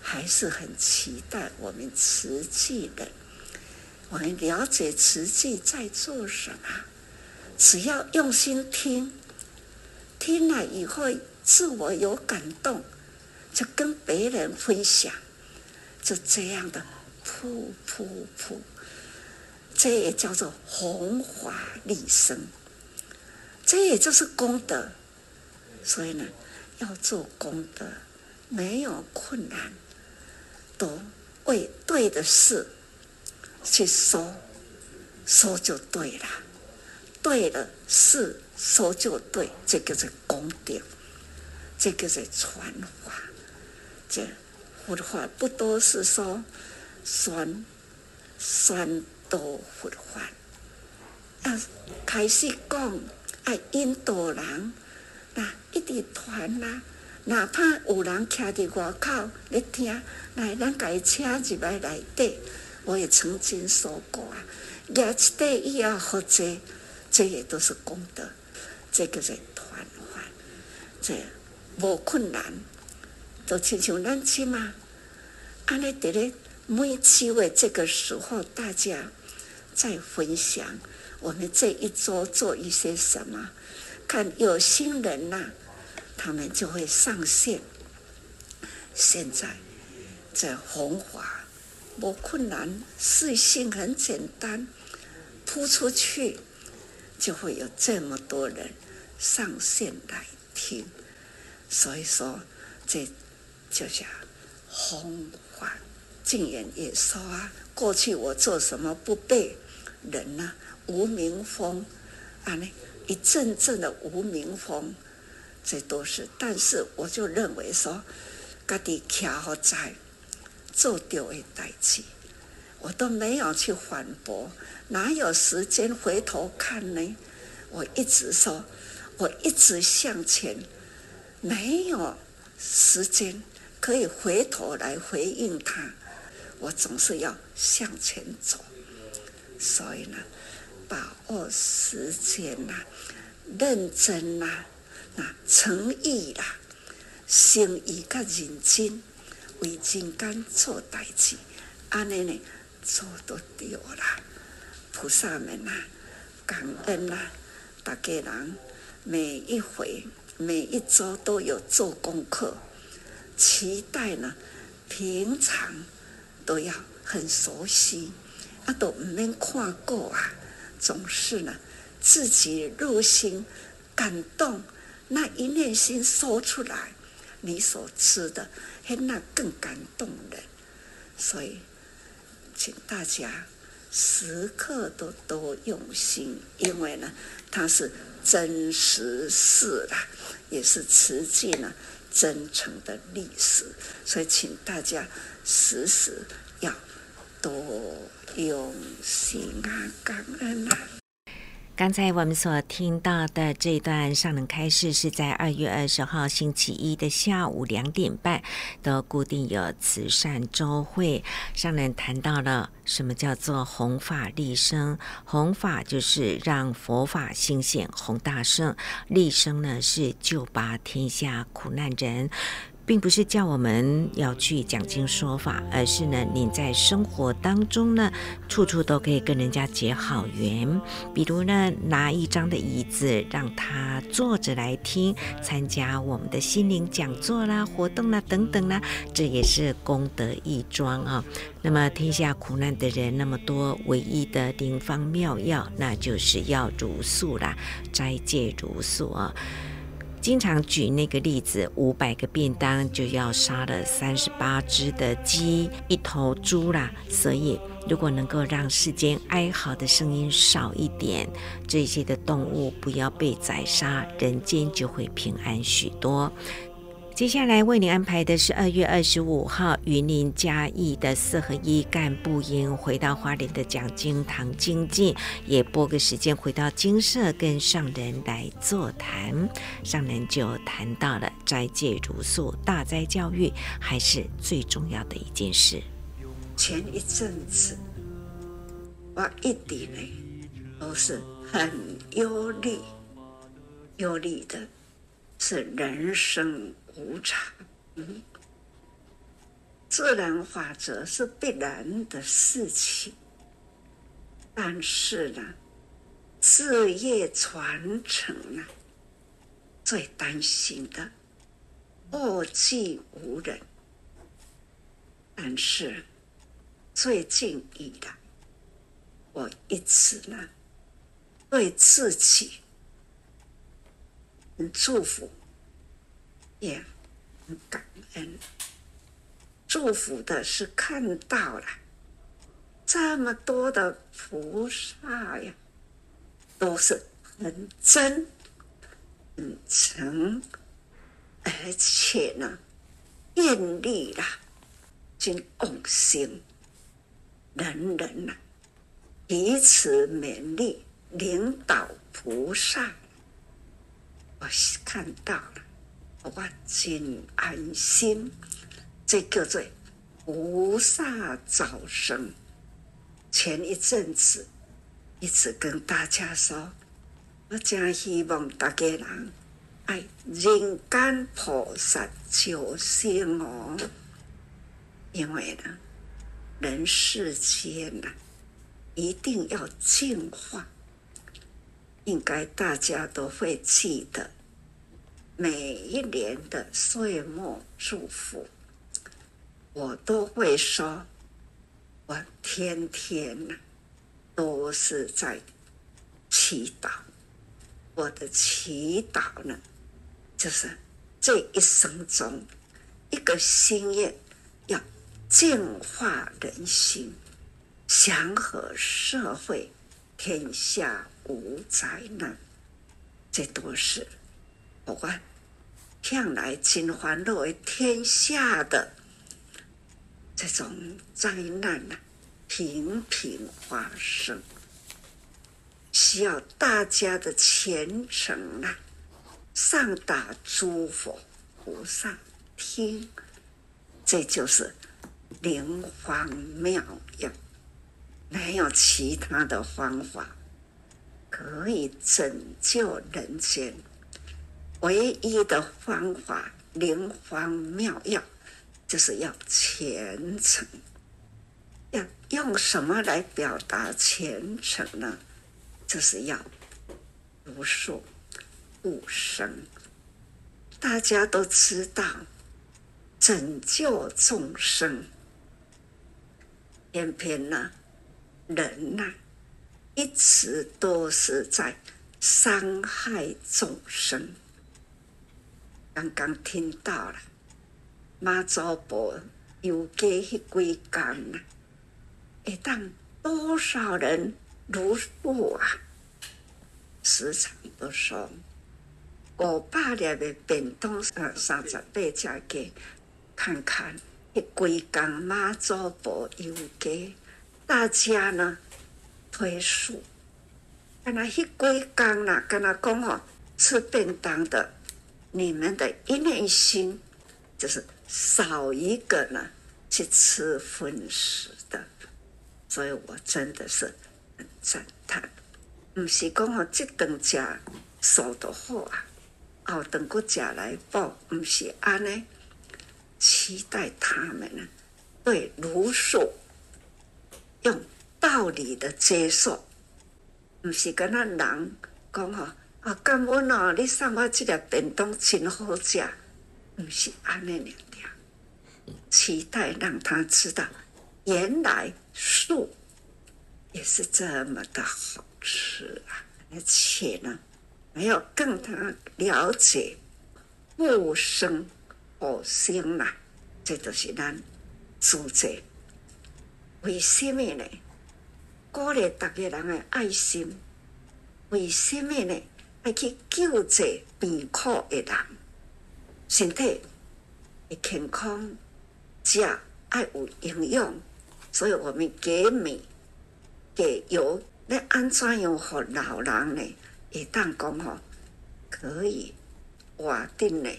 [0.00, 3.08] 还是很期待我们慈济人。
[4.10, 6.84] 我们了解慈济在做什么，
[7.58, 9.12] 只要用心听，
[10.20, 11.04] 听了以后
[11.42, 12.84] 自我有感动，
[13.58, 15.12] 就跟别人分享，
[16.00, 16.86] 就这样的
[17.26, 18.06] 噗噗
[18.38, 18.56] 噗，
[19.74, 21.52] 这也叫做弘法
[21.82, 22.38] 利生，
[23.66, 24.92] 这也就是功德。
[25.82, 26.24] 所以呢，
[26.78, 27.84] 要做功德，
[28.48, 29.72] 没有困难，
[30.76, 31.00] 都
[31.46, 32.64] 为对的事。
[33.64, 34.36] 去说，
[35.26, 36.28] 说就对了，
[37.20, 40.80] 对了是说就对，这个是功德，
[41.76, 42.72] 这个是传
[43.04, 43.12] 法。
[44.08, 44.26] 这
[44.86, 46.42] 佛法不都是说
[47.04, 47.64] 宣
[48.38, 50.30] 宣导佛法？
[51.42, 51.60] 啊，
[52.06, 52.98] 开始讲
[53.44, 54.72] 爱引导人，
[55.34, 56.82] 那一直传啦。
[57.24, 60.02] 哪怕有人徛伫外口来听，
[60.34, 62.38] 来咱家车入来内底，
[62.84, 64.42] 我也曾经说过啊。
[64.86, 66.56] 廿七代以后或者，
[67.10, 68.26] 这也都是功德。
[68.90, 70.22] 这个是团法，
[71.02, 71.14] 这
[71.80, 72.42] 无困难，
[73.48, 74.74] 都亲像咱起嘛。
[75.64, 76.32] 安尼在咧
[76.66, 79.10] 每七月这个时候，大家
[79.74, 80.78] 在分享
[81.20, 83.50] 我们这一周做一些什么，
[84.06, 85.50] 看有心人呐、
[86.18, 87.60] 他们就会上线。
[88.94, 89.56] 现在
[90.34, 91.46] 这弘法
[91.98, 94.68] 不困难，事情很简单，
[95.46, 96.38] 铺出去
[97.18, 98.72] 就会有这么多人
[99.18, 100.84] 上线来听。
[101.70, 102.40] 所以说，
[102.86, 103.08] 这
[103.70, 104.04] 就叫
[104.68, 105.76] 弘法。
[106.24, 109.56] 净言也说啊，过去我做什么不被
[110.10, 110.52] 人呢、
[110.86, 111.86] 无名风
[112.44, 112.70] 啊，那
[113.06, 114.94] 一阵阵的无名风。
[115.64, 118.02] 这都是，但是我就认为说，
[118.66, 119.94] 家己徛好在
[120.72, 122.02] 做掉的代志，
[122.80, 124.50] 我都没有去反驳，
[124.88, 127.16] 哪有时间回头看呢？
[127.70, 128.64] 我一直说，
[129.18, 130.62] 我一直向前，
[131.42, 132.16] 没有
[132.58, 133.42] 时间
[133.80, 135.92] 可以回头来回应他，
[136.58, 138.64] 我总是要向前走，
[139.58, 140.18] 所以呢，
[140.88, 142.74] 把握时间呐、
[143.58, 144.66] 认真呐、啊。
[145.16, 146.56] 那诚意啦，
[147.26, 149.02] 心意较认真，
[149.60, 151.36] 为人间做代志，
[151.88, 152.40] 安尼呢
[152.82, 154.20] 做都对啦。
[154.92, 155.72] 菩萨们呐，
[156.46, 157.18] 感恩呐，
[157.82, 158.56] 大家人
[159.02, 160.04] 每一回、
[160.36, 162.56] 每一周都有做功课，
[163.38, 164.34] 期待呢，
[164.88, 165.84] 平常
[166.44, 166.74] 都要
[167.04, 168.12] 很熟悉，
[168.66, 170.32] 啊，都唔免看过啊，
[170.78, 171.56] 总是呢
[172.00, 173.46] 自己入心
[173.94, 174.62] 感动。
[175.10, 176.92] 那一念心说出来，
[177.40, 178.50] 你所知的，
[178.84, 180.42] 嘿那更感动人。
[181.16, 181.60] 所以，
[182.54, 183.46] 请大家
[183.90, 187.10] 时刻都多用心，因为呢，
[187.50, 187.90] 它是
[188.22, 190.06] 真实事啦，
[190.50, 191.72] 也是实际呢
[192.12, 193.66] 真诚的历史。
[194.04, 195.06] 所以，请大家
[195.44, 196.22] 时时
[196.60, 196.72] 要
[197.40, 197.96] 多
[198.36, 200.97] 用心啊，感恩啊。
[201.78, 208.42] 刚才我们所听到的这段上人开示，是在二月二十号星期一的下午两点半，
[208.82, 211.22] 都固定有慈善周会。
[211.54, 218.74] 上人谈到了什么叫做弘法利生，弘法就是让佛法兴显弘大圣，
[219.06, 222.28] 利生呢是救拔天下苦难人。
[222.88, 228.10] 并不是叫我们要去讲经说法，而是呢，你在生活当中呢，
[228.48, 230.80] 处处都可以跟人家结好缘。
[231.12, 238.80] 比如呢，拿一张的椅子让他坐着来听，参加我们的心灵讲座啦、活动啦等等啦，
[239.12, 241.22] 这也是功德一桩啊。
[241.60, 247.54] 那么天下苦难的人那么多，唯一的灵方妙药，那就是要茹素啦，
[247.92, 249.34] 斋戒茹素啊。
[250.28, 256.92] 经常举那个例子，五百个便当就要杀了三十八只的鸡，一头猪啦。
[257.08, 257.58] 所以，
[257.88, 261.26] 如果能够让世间哀嚎的声音少一点，
[261.66, 266.30] 这些的动物不要被宰杀，人间就会平安许多。
[267.18, 275.12] 接下来为您安排的是二月二十五号云林嘉义的四合一干部营，回到花莲的讲经堂精进，
[275.44, 279.50] 也拨个时间回到精舍跟上人来座谈。
[279.82, 285.82] 上人就谈到了斋戒茹素，大斋教育还是最重要的一件事。
[286.56, 287.76] 前一阵子，
[289.16, 289.98] 我一直呢
[290.78, 291.68] 都是很
[292.12, 292.78] 忧虑，
[293.96, 294.56] 忧虑的
[295.40, 296.72] 是人生。
[296.98, 297.40] 无常，
[299.88, 303.14] 自然法则是必然的事情，
[304.52, 305.54] 但是呢，
[306.40, 308.64] 事业传承呢，
[309.84, 311.08] 最担心的，
[312.10, 313.60] 后继无人。
[315.36, 316.04] 但是
[316.92, 318.12] 最近以来，
[319.32, 320.48] 我一直呢，
[321.48, 322.58] 对自己
[324.72, 325.30] 祝福。
[326.60, 326.84] 也
[327.46, 327.84] 很感
[328.14, 328.38] 恩，
[329.66, 331.66] 祝福的是看到了
[332.84, 335.52] 这么多的菩萨呀，
[336.58, 337.02] 都是
[337.38, 338.26] 很真、
[339.36, 340.42] 很诚，
[341.44, 342.58] 而且呢，
[343.34, 344.38] 愿力啦，
[345.18, 346.40] 尽往生，
[347.54, 348.38] 人人呐、啊，
[349.26, 352.90] 彼此勉励，领导菩萨。
[354.40, 354.46] 我
[354.84, 355.62] 看到了，
[356.22, 356.32] 我
[356.66, 358.30] 真安心。
[359.06, 359.62] 这叫做
[360.24, 362.34] 菩萨早生。
[363.30, 364.46] 前一阵子
[365.20, 366.72] 一直跟大家说，
[367.48, 369.32] 我真希望大家人
[369.86, 373.76] 爱人间菩萨救生哦，
[375.12, 375.78] 因为呢，
[376.60, 378.08] 人世间呢，
[378.94, 380.66] 一定要净化。
[382.04, 384.30] 应该大家都会记得，
[385.40, 388.48] 每一年的岁末祝福，
[389.72, 391.06] 我都会说，
[392.06, 393.54] 我天天呢
[394.34, 395.40] 都是在
[396.28, 396.90] 祈祷。
[397.94, 399.56] 我的祈祷呢，
[400.36, 400.76] 就是
[401.20, 402.44] 这一生中
[403.10, 404.12] 一个心愿，
[404.66, 404.80] 要
[405.28, 407.14] 净化人心，
[407.86, 409.70] 祥和社会，
[410.16, 412.36] 天下无灾难，
[413.30, 414.04] 这都是
[414.84, 415.08] 我
[416.02, 418.92] 向来尽欢乐为天下的
[420.34, 421.96] 这种灾难呐，
[422.46, 424.42] 频频发生，
[425.92, 428.76] 需要大家的虔诚呐，
[429.52, 431.20] 上达诸佛
[431.62, 432.18] 菩萨
[432.56, 433.08] 听，
[434.06, 434.74] 这就是
[435.42, 436.82] 灵方妙
[437.18, 437.30] 药，
[438.30, 440.34] 没有其他的方法。
[441.30, 443.74] 可以拯救人间，
[444.80, 448.22] 唯一的方法，灵方妙药，
[448.86, 450.66] 就是要虔诚。
[451.90, 455.18] 要用什么来表达虔诚呢？
[455.86, 456.38] 就是要
[457.44, 458.04] 如数
[458.82, 459.62] 不生。
[460.78, 462.04] 大家都知道，
[463.18, 465.04] 拯救众生，
[466.92, 467.72] 偏偏呢，
[468.46, 469.14] 人呐、啊。
[469.94, 471.76] 一直都是在
[472.20, 474.34] 伤害众生。
[475.98, 477.16] 刚刚听到了
[478.20, 479.18] 妈祖婆
[479.62, 481.40] 游街迄几天呐，
[482.44, 482.88] 会当
[483.20, 484.32] 多少人
[484.68, 485.66] 如数啊？
[487.02, 488.30] 时常都说
[489.38, 492.72] 五百粒的便当，呃，三十八家给
[493.34, 493.96] 看看，
[494.34, 497.12] 迄几天妈祖婆游街，
[497.66, 498.56] 大家呢？
[499.32, 500.00] 推数，
[501.04, 503.20] 跟他一归刚了，跟他讲哦，
[503.56, 504.72] 吃便当的，
[505.32, 507.00] 你们的一念一心
[507.56, 509.50] 就是少一个呢，
[509.90, 511.84] 去吃荤食的，
[512.68, 513.94] 所以我真的是
[514.36, 515.30] 很赞叹。
[515.94, 517.60] 不是讲哦，这顿家
[518.00, 519.04] 受得好啊，
[519.64, 522.26] 后顿个家来报，不是安呢，
[523.18, 524.66] 期待他们呢，
[525.24, 526.32] 对如数
[527.62, 527.80] 用。
[528.20, 529.64] 道理的接受，
[530.60, 531.72] 不是跟那人
[532.12, 532.48] 讲吼
[532.80, 536.02] 啊，感恩哦，你送我即个便当真好食，
[536.76, 538.08] 毋是安尼两条，
[539.10, 540.64] 期待让他知道，
[541.24, 542.72] 原来素
[543.72, 546.22] 也是这么的好吃啊，
[546.52, 547.38] 而且呢，
[547.94, 549.96] 还要更他了解
[550.76, 551.66] 不生
[552.20, 553.08] 不息呐，
[553.64, 554.40] 这都是咱
[555.00, 555.48] 主责。
[556.82, 557.64] 为什么呢？
[558.70, 560.56] 鼓励大家人的爱心，
[561.48, 562.40] 为什么呢？
[562.88, 565.14] 爱去救济病苦的人，
[566.26, 566.80] 身体
[567.68, 568.56] 会健康，
[569.22, 569.42] 食
[569.90, 570.94] 爱有营养，
[571.52, 572.82] 所以我们给米
[573.74, 576.76] 给油，那安怎样和老人呢？
[577.12, 577.98] 会当讲吼，
[578.70, 579.34] 可以
[579.98, 580.70] 活定呢，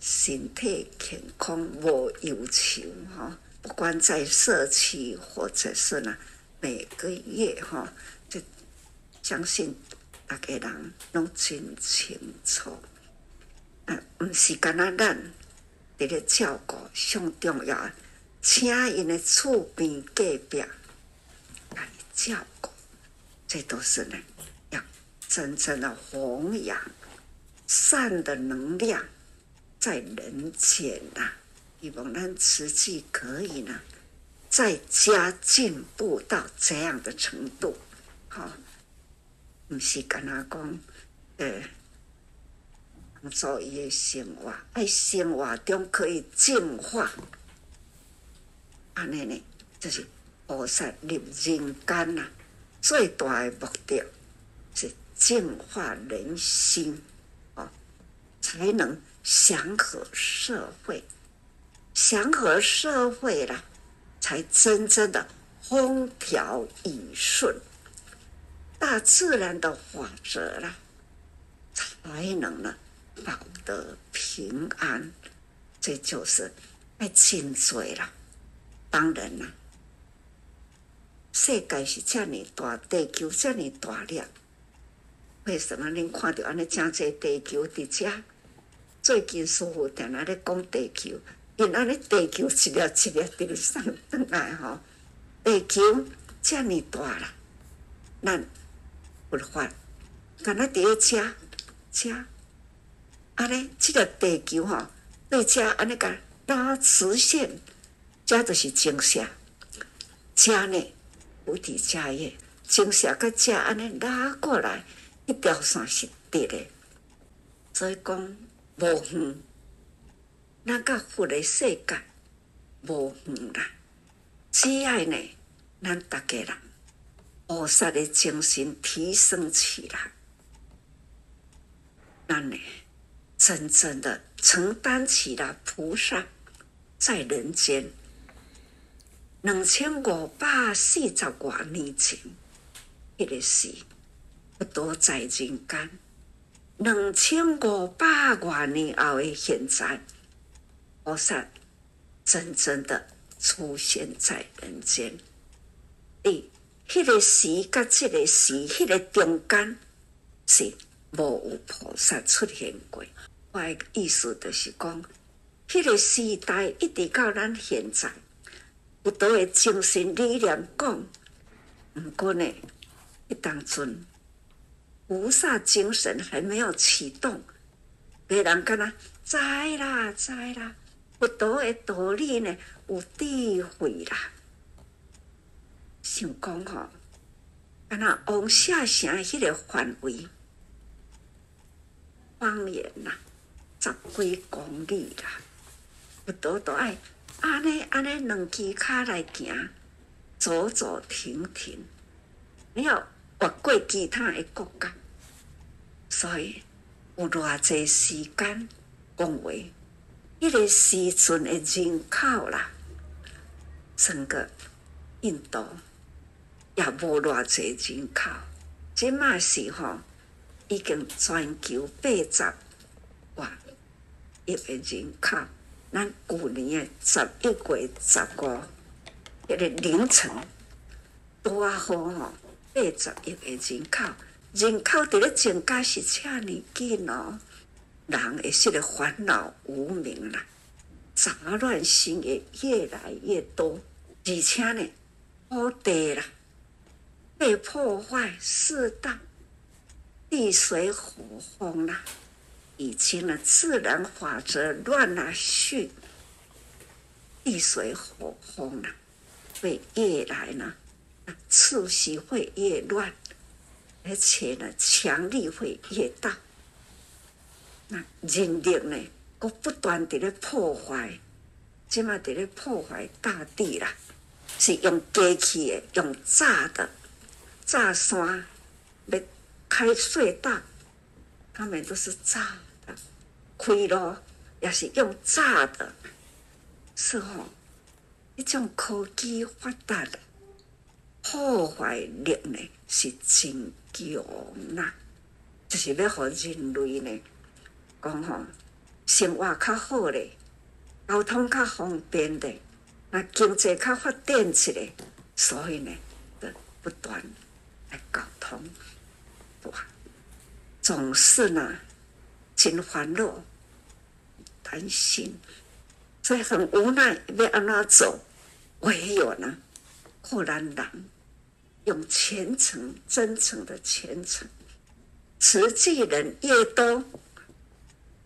[0.00, 2.84] 身体健康无忧愁
[3.14, 6.16] 哈，不管在社区或者是呢。
[6.64, 7.92] 每个月哈，
[8.28, 8.40] 就
[9.20, 9.74] 相信
[10.26, 12.78] 大家人拢真清楚。
[13.86, 15.16] 啊，唔是干那咱
[15.98, 17.90] 伫咧照顾上重要，
[18.40, 20.64] 请因的厝边隔壁
[21.74, 22.70] 来照顾，
[23.48, 24.16] 这都是呢，
[24.70, 24.80] 要
[25.28, 26.80] 真正的弘扬
[27.66, 29.04] 善的能量
[29.80, 31.32] 在人间呐。
[31.80, 33.80] 希望咱慈济可以呢。
[34.48, 37.74] 再加进步到这样的程度，
[38.28, 38.52] 好、
[39.72, 40.78] 哦，不是跟他讲，
[41.38, 41.62] 呃，
[43.30, 47.10] 做一些生活，爱生活中可以净化，
[48.94, 49.42] 安尼呢，
[49.80, 50.06] 就是
[50.46, 52.28] 菩萨入人间啊，
[52.82, 54.04] 最大的目的
[54.74, 57.00] 是净化人心，
[57.54, 57.66] 哦，
[58.42, 61.02] 才能祥和社会，
[61.94, 63.64] 祥和社会了，
[64.20, 65.26] 才真正的
[65.62, 67.56] 风调雨顺，
[68.82, 70.74] 大自然的法则了，
[71.72, 72.74] 才能呢
[73.24, 75.12] 保得平安。
[75.80, 76.52] 这就是
[76.98, 78.12] 爱真罪了。
[78.90, 79.46] 当然啦，
[81.32, 84.24] 世界是这么大，地球这么大了，
[85.44, 88.10] 为什么您看到安尼这么多地球伫遮？
[89.00, 91.20] 最近师父定在咧讲地球，
[91.54, 94.80] 因安尼地球一粒一粒地上转来吼，
[95.44, 96.04] 地球
[96.42, 97.28] 这么大了，
[98.24, 98.44] 咱
[99.32, 99.66] 佛法
[100.44, 101.34] 敢若伫咧遮
[101.90, 102.24] 遮，
[103.36, 104.88] 安尼这个地球吼，
[105.30, 106.14] 对遮安尼个
[106.46, 107.58] 拉直线。
[108.26, 109.24] 这就是金色，
[110.34, 110.92] 这呢
[111.46, 112.36] 无底迦叶，
[112.68, 114.84] 金色个这安尼拉过来，
[115.24, 116.66] 一条线是直的，
[117.72, 118.36] 所以讲
[118.76, 119.36] 无远，
[120.64, 121.98] 那个佛的世界
[122.82, 123.66] 无远啦。
[124.50, 125.16] 只要呢，
[125.82, 126.48] 咱大家人
[127.54, 130.12] 菩萨的精神提升起来，
[132.26, 132.58] 那你，
[133.36, 136.26] 真正的承担起了菩萨
[136.98, 137.90] 在人间。
[139.42, 142.18] 两千五百四十多年前，
[143.18, 143.74] 迄个是
[144.56, 145.90] 不多在人间。
[146.78, 150.00] 两千五百多年后的现在，
[151.04, 151.46] 菩萨
[152.24, 155.18] 真正的出现在人间。
[156.92, 159.78] 迄个时甲这个时，迄个中间
[160.46, 160.70] 是
[161.12, 163.02] 无有菩萨出现过。
[163.52, 165.02] 我的意思就是讲，
[165.66, 168.12] 迄个时代一直到咱现在。
[169.04, 171.02] 有多的精神力量讲，
[171.94, 172.44] 不过呢，
[173.30, 174.04] 迄当阵
[175.06, 177.42] 菩萨精神还没有启动，
[178.26, 178.92] 别人敢若
[179.24, 179.38] 知
[179.78, 180.76] 啦知啦，
[181.18, 182.54] 佛陀的道理呢
[182.86, 184.30] 有智慧啦。
[186.02, 186.88] 想讲吼，
[187.88, 190.28] 敢若往下城迄个范围，
[192.38, 193.12] 方圆呐
[193.80, 195.40] 十几公里啦，
[196.26, 196.96] 佛陀都爱。
[197.40, 199.68] 安尼安尼，两支脚来行，
[200.38, 201.84] 走走停停，
[202.74, 203.08] 你要
[203.40, 204.92] 越过其他的国家，
[206.08, 206.62] 所以
[207.16, 208.68] 有偌济时间
[209.16, 209.50] 讲话，
[210.40, 212.70] 迄个时阵的人口啦，
[213.96, 214.48] 整个
[215.22, 215.64] 印度
[216.74, 218.30] 也无偌济人口，
[218.94, 219.98] 即嘛是吼
[220.68, 222.52] 已经全球八十
[223.34, 223.50] 万
[224.46, 225.36] 亿个人口。
[225.92, 228.60] 咱旧年诶十一月十五，
[229.46, 230.30] 迄个凌晨
[231.44, 232.32] 拄啊好吼，
[232.72, 234.04] 八十亿个人口，
[234.54, 236.40] 人口伫咧增加是遮尔
[236.72, 237.38] 紧哦，
[238.06, 240.42] 人会说个烦恼无明啦，
[241.14, 243.78] 杂乱心也越来越多，
[244.24, 244.88] 而且呢，
[245.50, 246.24] 土地啦
[247.42, 249.18] 被破坏四大，
[250.30, 251.24] 地水火
[251.58, 252.04] 风啦。
[252.76, 255.90] 已经了，自然法则乱了序，
[257.42, 258.94] 地水火风啦，
[259.60, 260.74] 会越来呢，
[261.48, 263.12] 次序会越乱，
[264.04, 266.38] 而且呢，强力会越大。
[267.88, 268.96] 那人力呢，
[269.40, 271.18] 都不断地咧破坏，
[271.88, 273.92] 即嘛地咧破坏大地啦，
[274.60, 276.88] 是用机器的，用炸的，
[277.72, 278.44] 炸山，
[279.06, 279.18] 要
[279.66, 280.60] 开隧道，
[281.54, 282.94] 他们都是炸的。
[283.56, 284.14] 开路
[284.60, 285.94] 也是用炸的，
[286.94, 287.48] 是吼，
[288.36, 290.18] 一种科技发达的，
[291.22, 294.22] 破坏力呢是真强
[294.74, 294.92] 呐，
[295.66, 297.22] 就是要让人类呢
[298.02, 298.44] 讲吼
[299.06, 300.36] 生活较好嘞，
[301.08, 302.54] 交通较方便的，
[303.10, 304.92] 那经济较发展起来，
[305.34, 305.90] 所以呢，
[306.82, 307.24] 不断
[307.92, 308.60] 来沟通，
[309.64, 309.86] 哇，
[310.80, 311.76] 总是呢。
[312.56, 313.44] 真烦恼。
[314.62, 315.38] 担心，
[316.22, 318.18] 所以很无奈，要按哪走？
[318.80, 319.58] 唯有呢，
[320.22, 321.10] 豁然人
[321.84, 324.48] 用虔诚、真诚的虔诚，
[325.38, 327.04] 持戒人越多，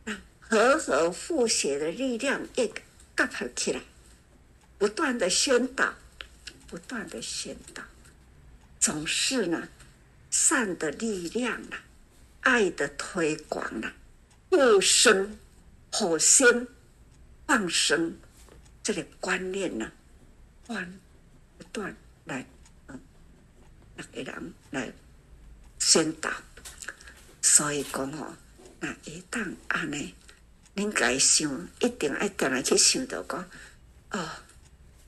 [0.04, 3.80] 让和合护协的力量越结合起来，
[4.78, 5.92] 不断的宣导，
[6.68, 7.82] 不断的宣导，
[8.86, 9.68] 总是呢，
[10.30, 11.76] 善的力量呢，
[12.42, 13.92] 爱的推广呢，
[14.48, 15.36] 不生。
[15.90, 16.68] 火星
[17.48, 18.16] 放生
[18.84, 19.90] 这个观念呢，
[20.64, 20.98] 不断
[21.58, 22.46] 不断来，
[22.86, 23.00] 嗯，
[23.96, 24.92] 那个人来
[25.80, 26.30] 宣导。
[27.42, 28.36] 所以讲吼，
[28.78, 30.14] 那一旦安尼，
[30.76, 33.50] 恁该想，一定爱定来去想到讲，
[34.12, 34.30] 哦，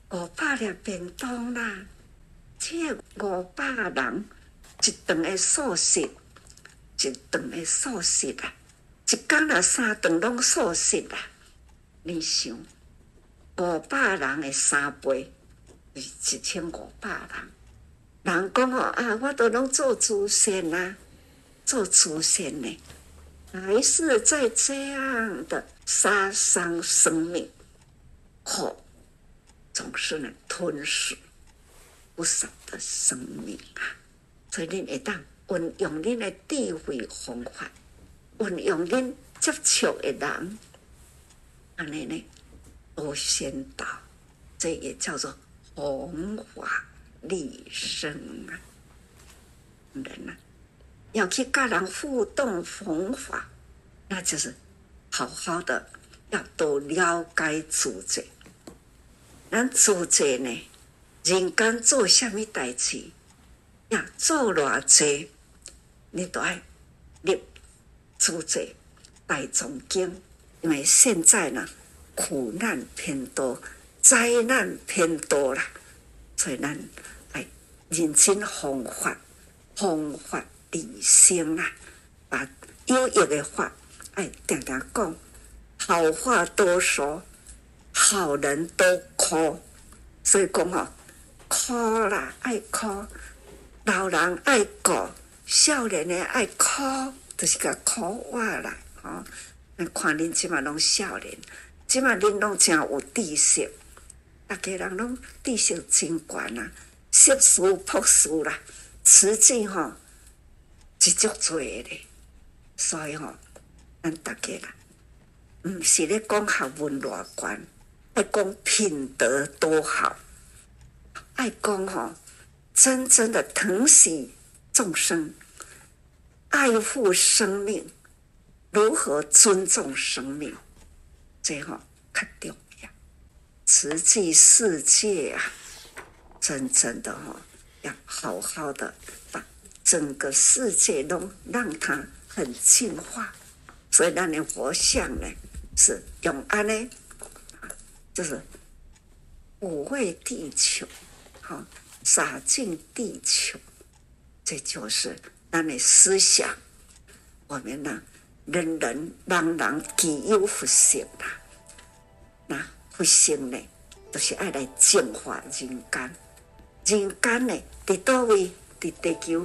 [0.09, 1.85] 五百粒便当啦，
[2.59, 2.93] 这
[3.23, 4.25] 五百人
[4.85, 8.53] 一顿的素食，一顿的素食啊，
[9.09, 11.17] 一天啊三顿拢素食啊。
[12.03, 12.57] 你想，
[13.57, 15.31] 五百人的三倍，
[15.95, 17.51] 是一千五百人。
[18.23, 20.97] 人讲哦，啊，我都拢做祖先啊。
[21.65, 22.77] 做祖先呢，
[23.53, 27.49] 还是在这样的杀伤生命，
[28.43, 28.83] 后
[29.71, 31.17] 总是能吞噬
[32.19, 33.95] 不少的生命啊！
[34.51, 37.71] 所以你一旦运用你的智慧方法，
[38.39, 40.59] 运用你接触的人，
[41.77, 42.25] 安尼呢，
[42.93, 43.85] 多先导，
[44.57, 45.33] 这也叫做
[45.75, 46.83] 弘法
[47.21, 48.11] 利生
[48.49, 48.59] 啊，
[49.93, 50.35] 人啊。
[51.13, 53.47] 要去跟人互动弘法，
[54.09, 54.53] 那就是
[55.09, 55.89] 好好的
[56.31, 58.25] 要多了解自己。
[59.49, 60.68] 咱自己呢，
[61.23, 63.11] 人间做虾米代志，
[63.89, 65.29] 呀，做偌济，
[66.11, 66.61] 你都爱
[67.21, 67.43] 立
[68.17, 68.75] 自己
[69.27, 70.21] 大众经。
[70.61, 71.67] 因为现在呢，
[72.15, 73.61] 苦难偏多，
[74.01, 75.63] 灾难偏多啦，
[76.35, 76.79] 所以咱
[77.31, 77.45] 爱
[77.89, 79.17] 认真方法，
[79.75, 80.45] 方法。
[80.71, 81.71] 理性啊，
[82.29, 82.47] 把
[82.85, 83.73] 有益的话
[84.13, 85.15] 爱定定讲，
[85.79, 87.23] 好话多说，
[87.91, 89.59] 好人多哭，
[90.23, 90.87] 所以讲哦，
[91.49, 91.73] 哭
[92.07, 93.05] 啦爱哭，
[93.83, 95.09] 老人爱顾，
[95.45, 98.77] 少年的爱哭，就是个哭话啦。
[99.01, 99.25] 哦，
[99.93, 101.37] 看恁即马拢少年，
[101.87, 103.69] 即马恁拢真有知识，
[104.47, 106.71] 大家人拢知识真悬啊，
[107.11, 108.59] 识书朴书啦，
[109.03, 109.91] 实际吼。
[111.01, 112.05] 是足多的，
[112.75, 113.33] 所以吼，
[114.03, 114.75] 咱大家啦，
[115.63, 117.65] 毋是咧讲学问偌悬，
[118.15, 120.17] 爱讲品德多好，
[121.39, 122.13] 爱讲吼，
[122.73, 124.35] 真正的疼惜
[124.73, 125.33] 众生，
[126.49, 127.89] 爱护生命，
[128.71, 130.53] 如何尊重生命，
[131.41, 131.79] 这吼
[132.13, 132.89] 较重要。
[133.65, 135.41] 慈济世界啊，
[136.41, 137.39] 真正的吼，
[137.83, 138.93] 要好好的
[139.31, 139.41] 把。
[139.81, 143.33] 整个世界都让它很净化，
[143.89, 145.27] 所以那年佛像呢
[145.77, 146.89] 是永安呢，
[148.13, 148.39] 就是
[149.61, 150.85] 抚慰地球，
[151.49, 151.65] 好
[152.03, 153.57] 洒进地球，
[154.45, 155.15] 这就是
[155.49, 156.47] 那年思想。
[157.47, 157.99] 我们呢，
[158.45, 161.25] 人人人人具有佛性呐，
[162.45, 163.57] 那佛性呢，
[164.11, 166.11] 都、就是爱来净化人间。
[166.85, 169.43] 人间呢，在多位在地球。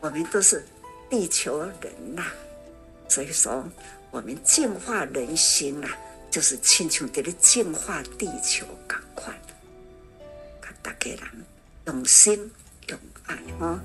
[0.00, 0.64] 我们都是
[1.10, 2.24] 地球人呐、
[3.10, 3.62] 所以说
[4.10, 5.98] 我们净化人心啊，
[6.30, 9.39] 就是亲像在咧净化地球同款，看
[10.90, 11.20] 大家人
[11.86, 12.50] 用心
[12.88, 13.78] 用爱哦。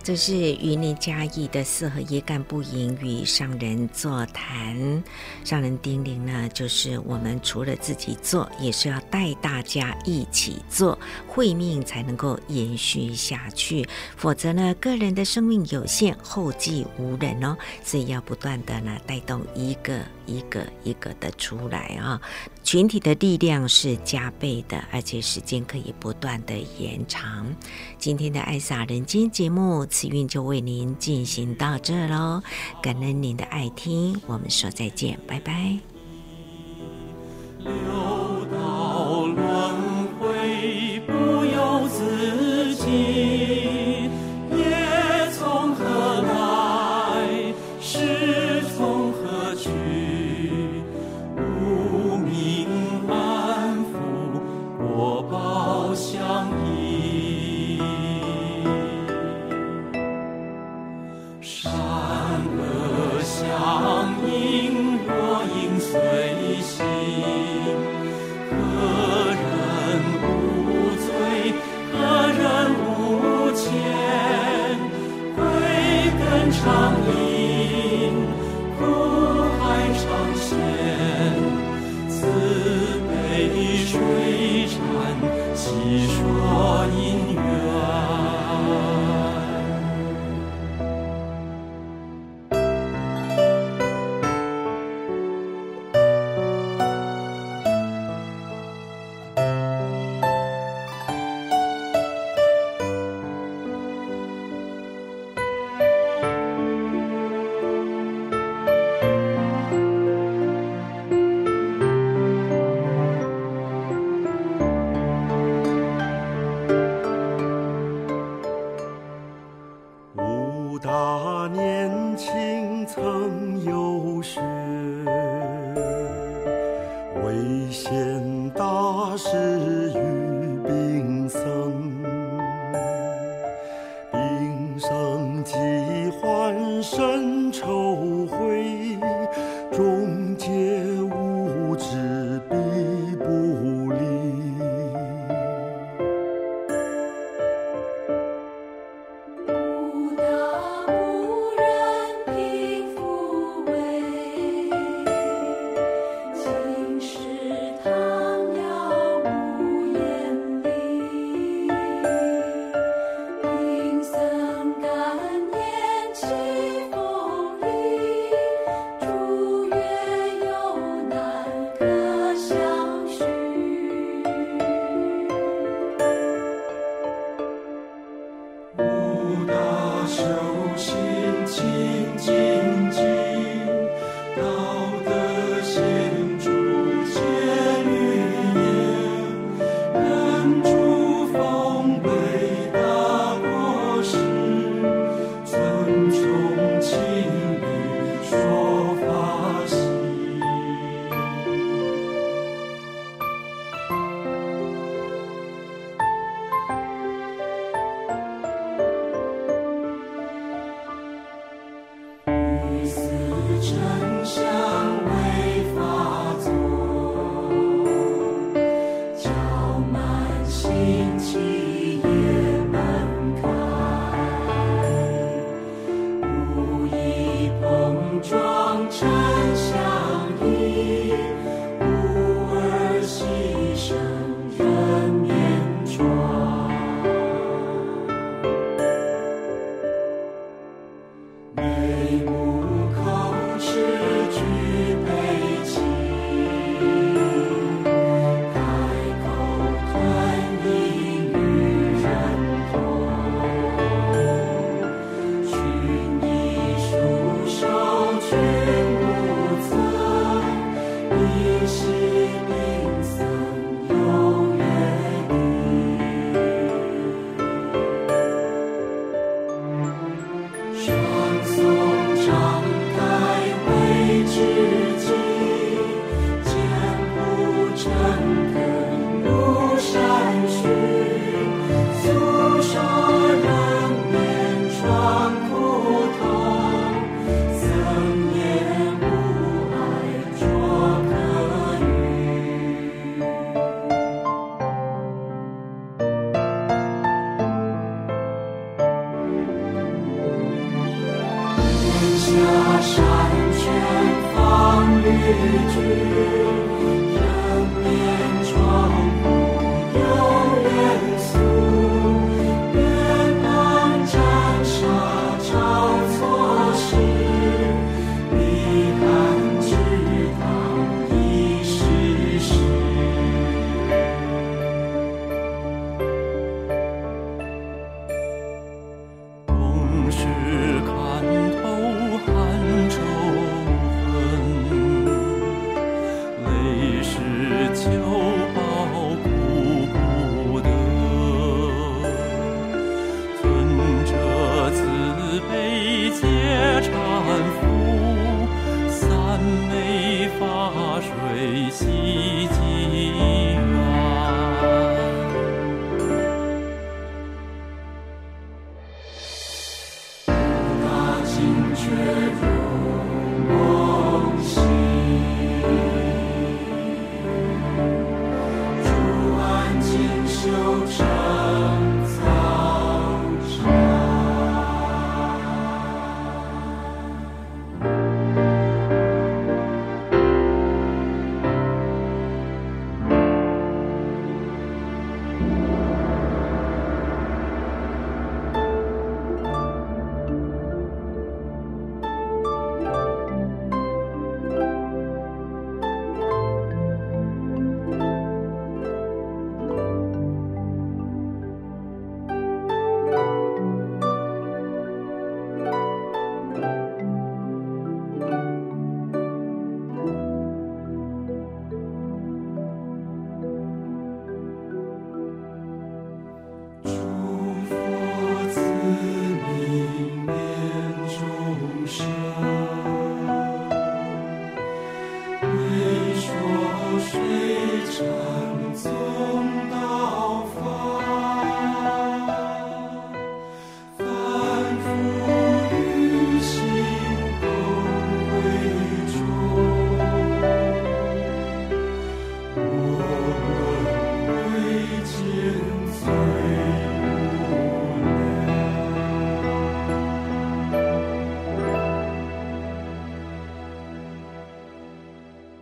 [0.00, 5.02] 这是云林嘉义的四合一干部营与上人座谈，
[5.44, 10.96] 上人叮咛呢，就是我们除了自己做，也是要带大家一起做，
[11.26, 13.88] 慧命才能够延续下去。
[14.16, 17.56] 否则呢，个人的生命有限，后继无人哦。
[17.82, 22.20] 所以要不断的呢，带动一个一个一个的出来啊。
[22.62, 27.46] 群体的力量是加倍的，而且时间可以不断的延长。
[27.98, 32.42] 今天的爱洒人间节目，慈运就为您进行到这喽，
[32.82, 35.78] 感恩您的爱听，我们说再见，拜拜。
[346.24, 346.90] 解缠
[347.60, 347.62] 缚，
[348.88, 350.40] 三昧法
[351.00, 352.48] 水洗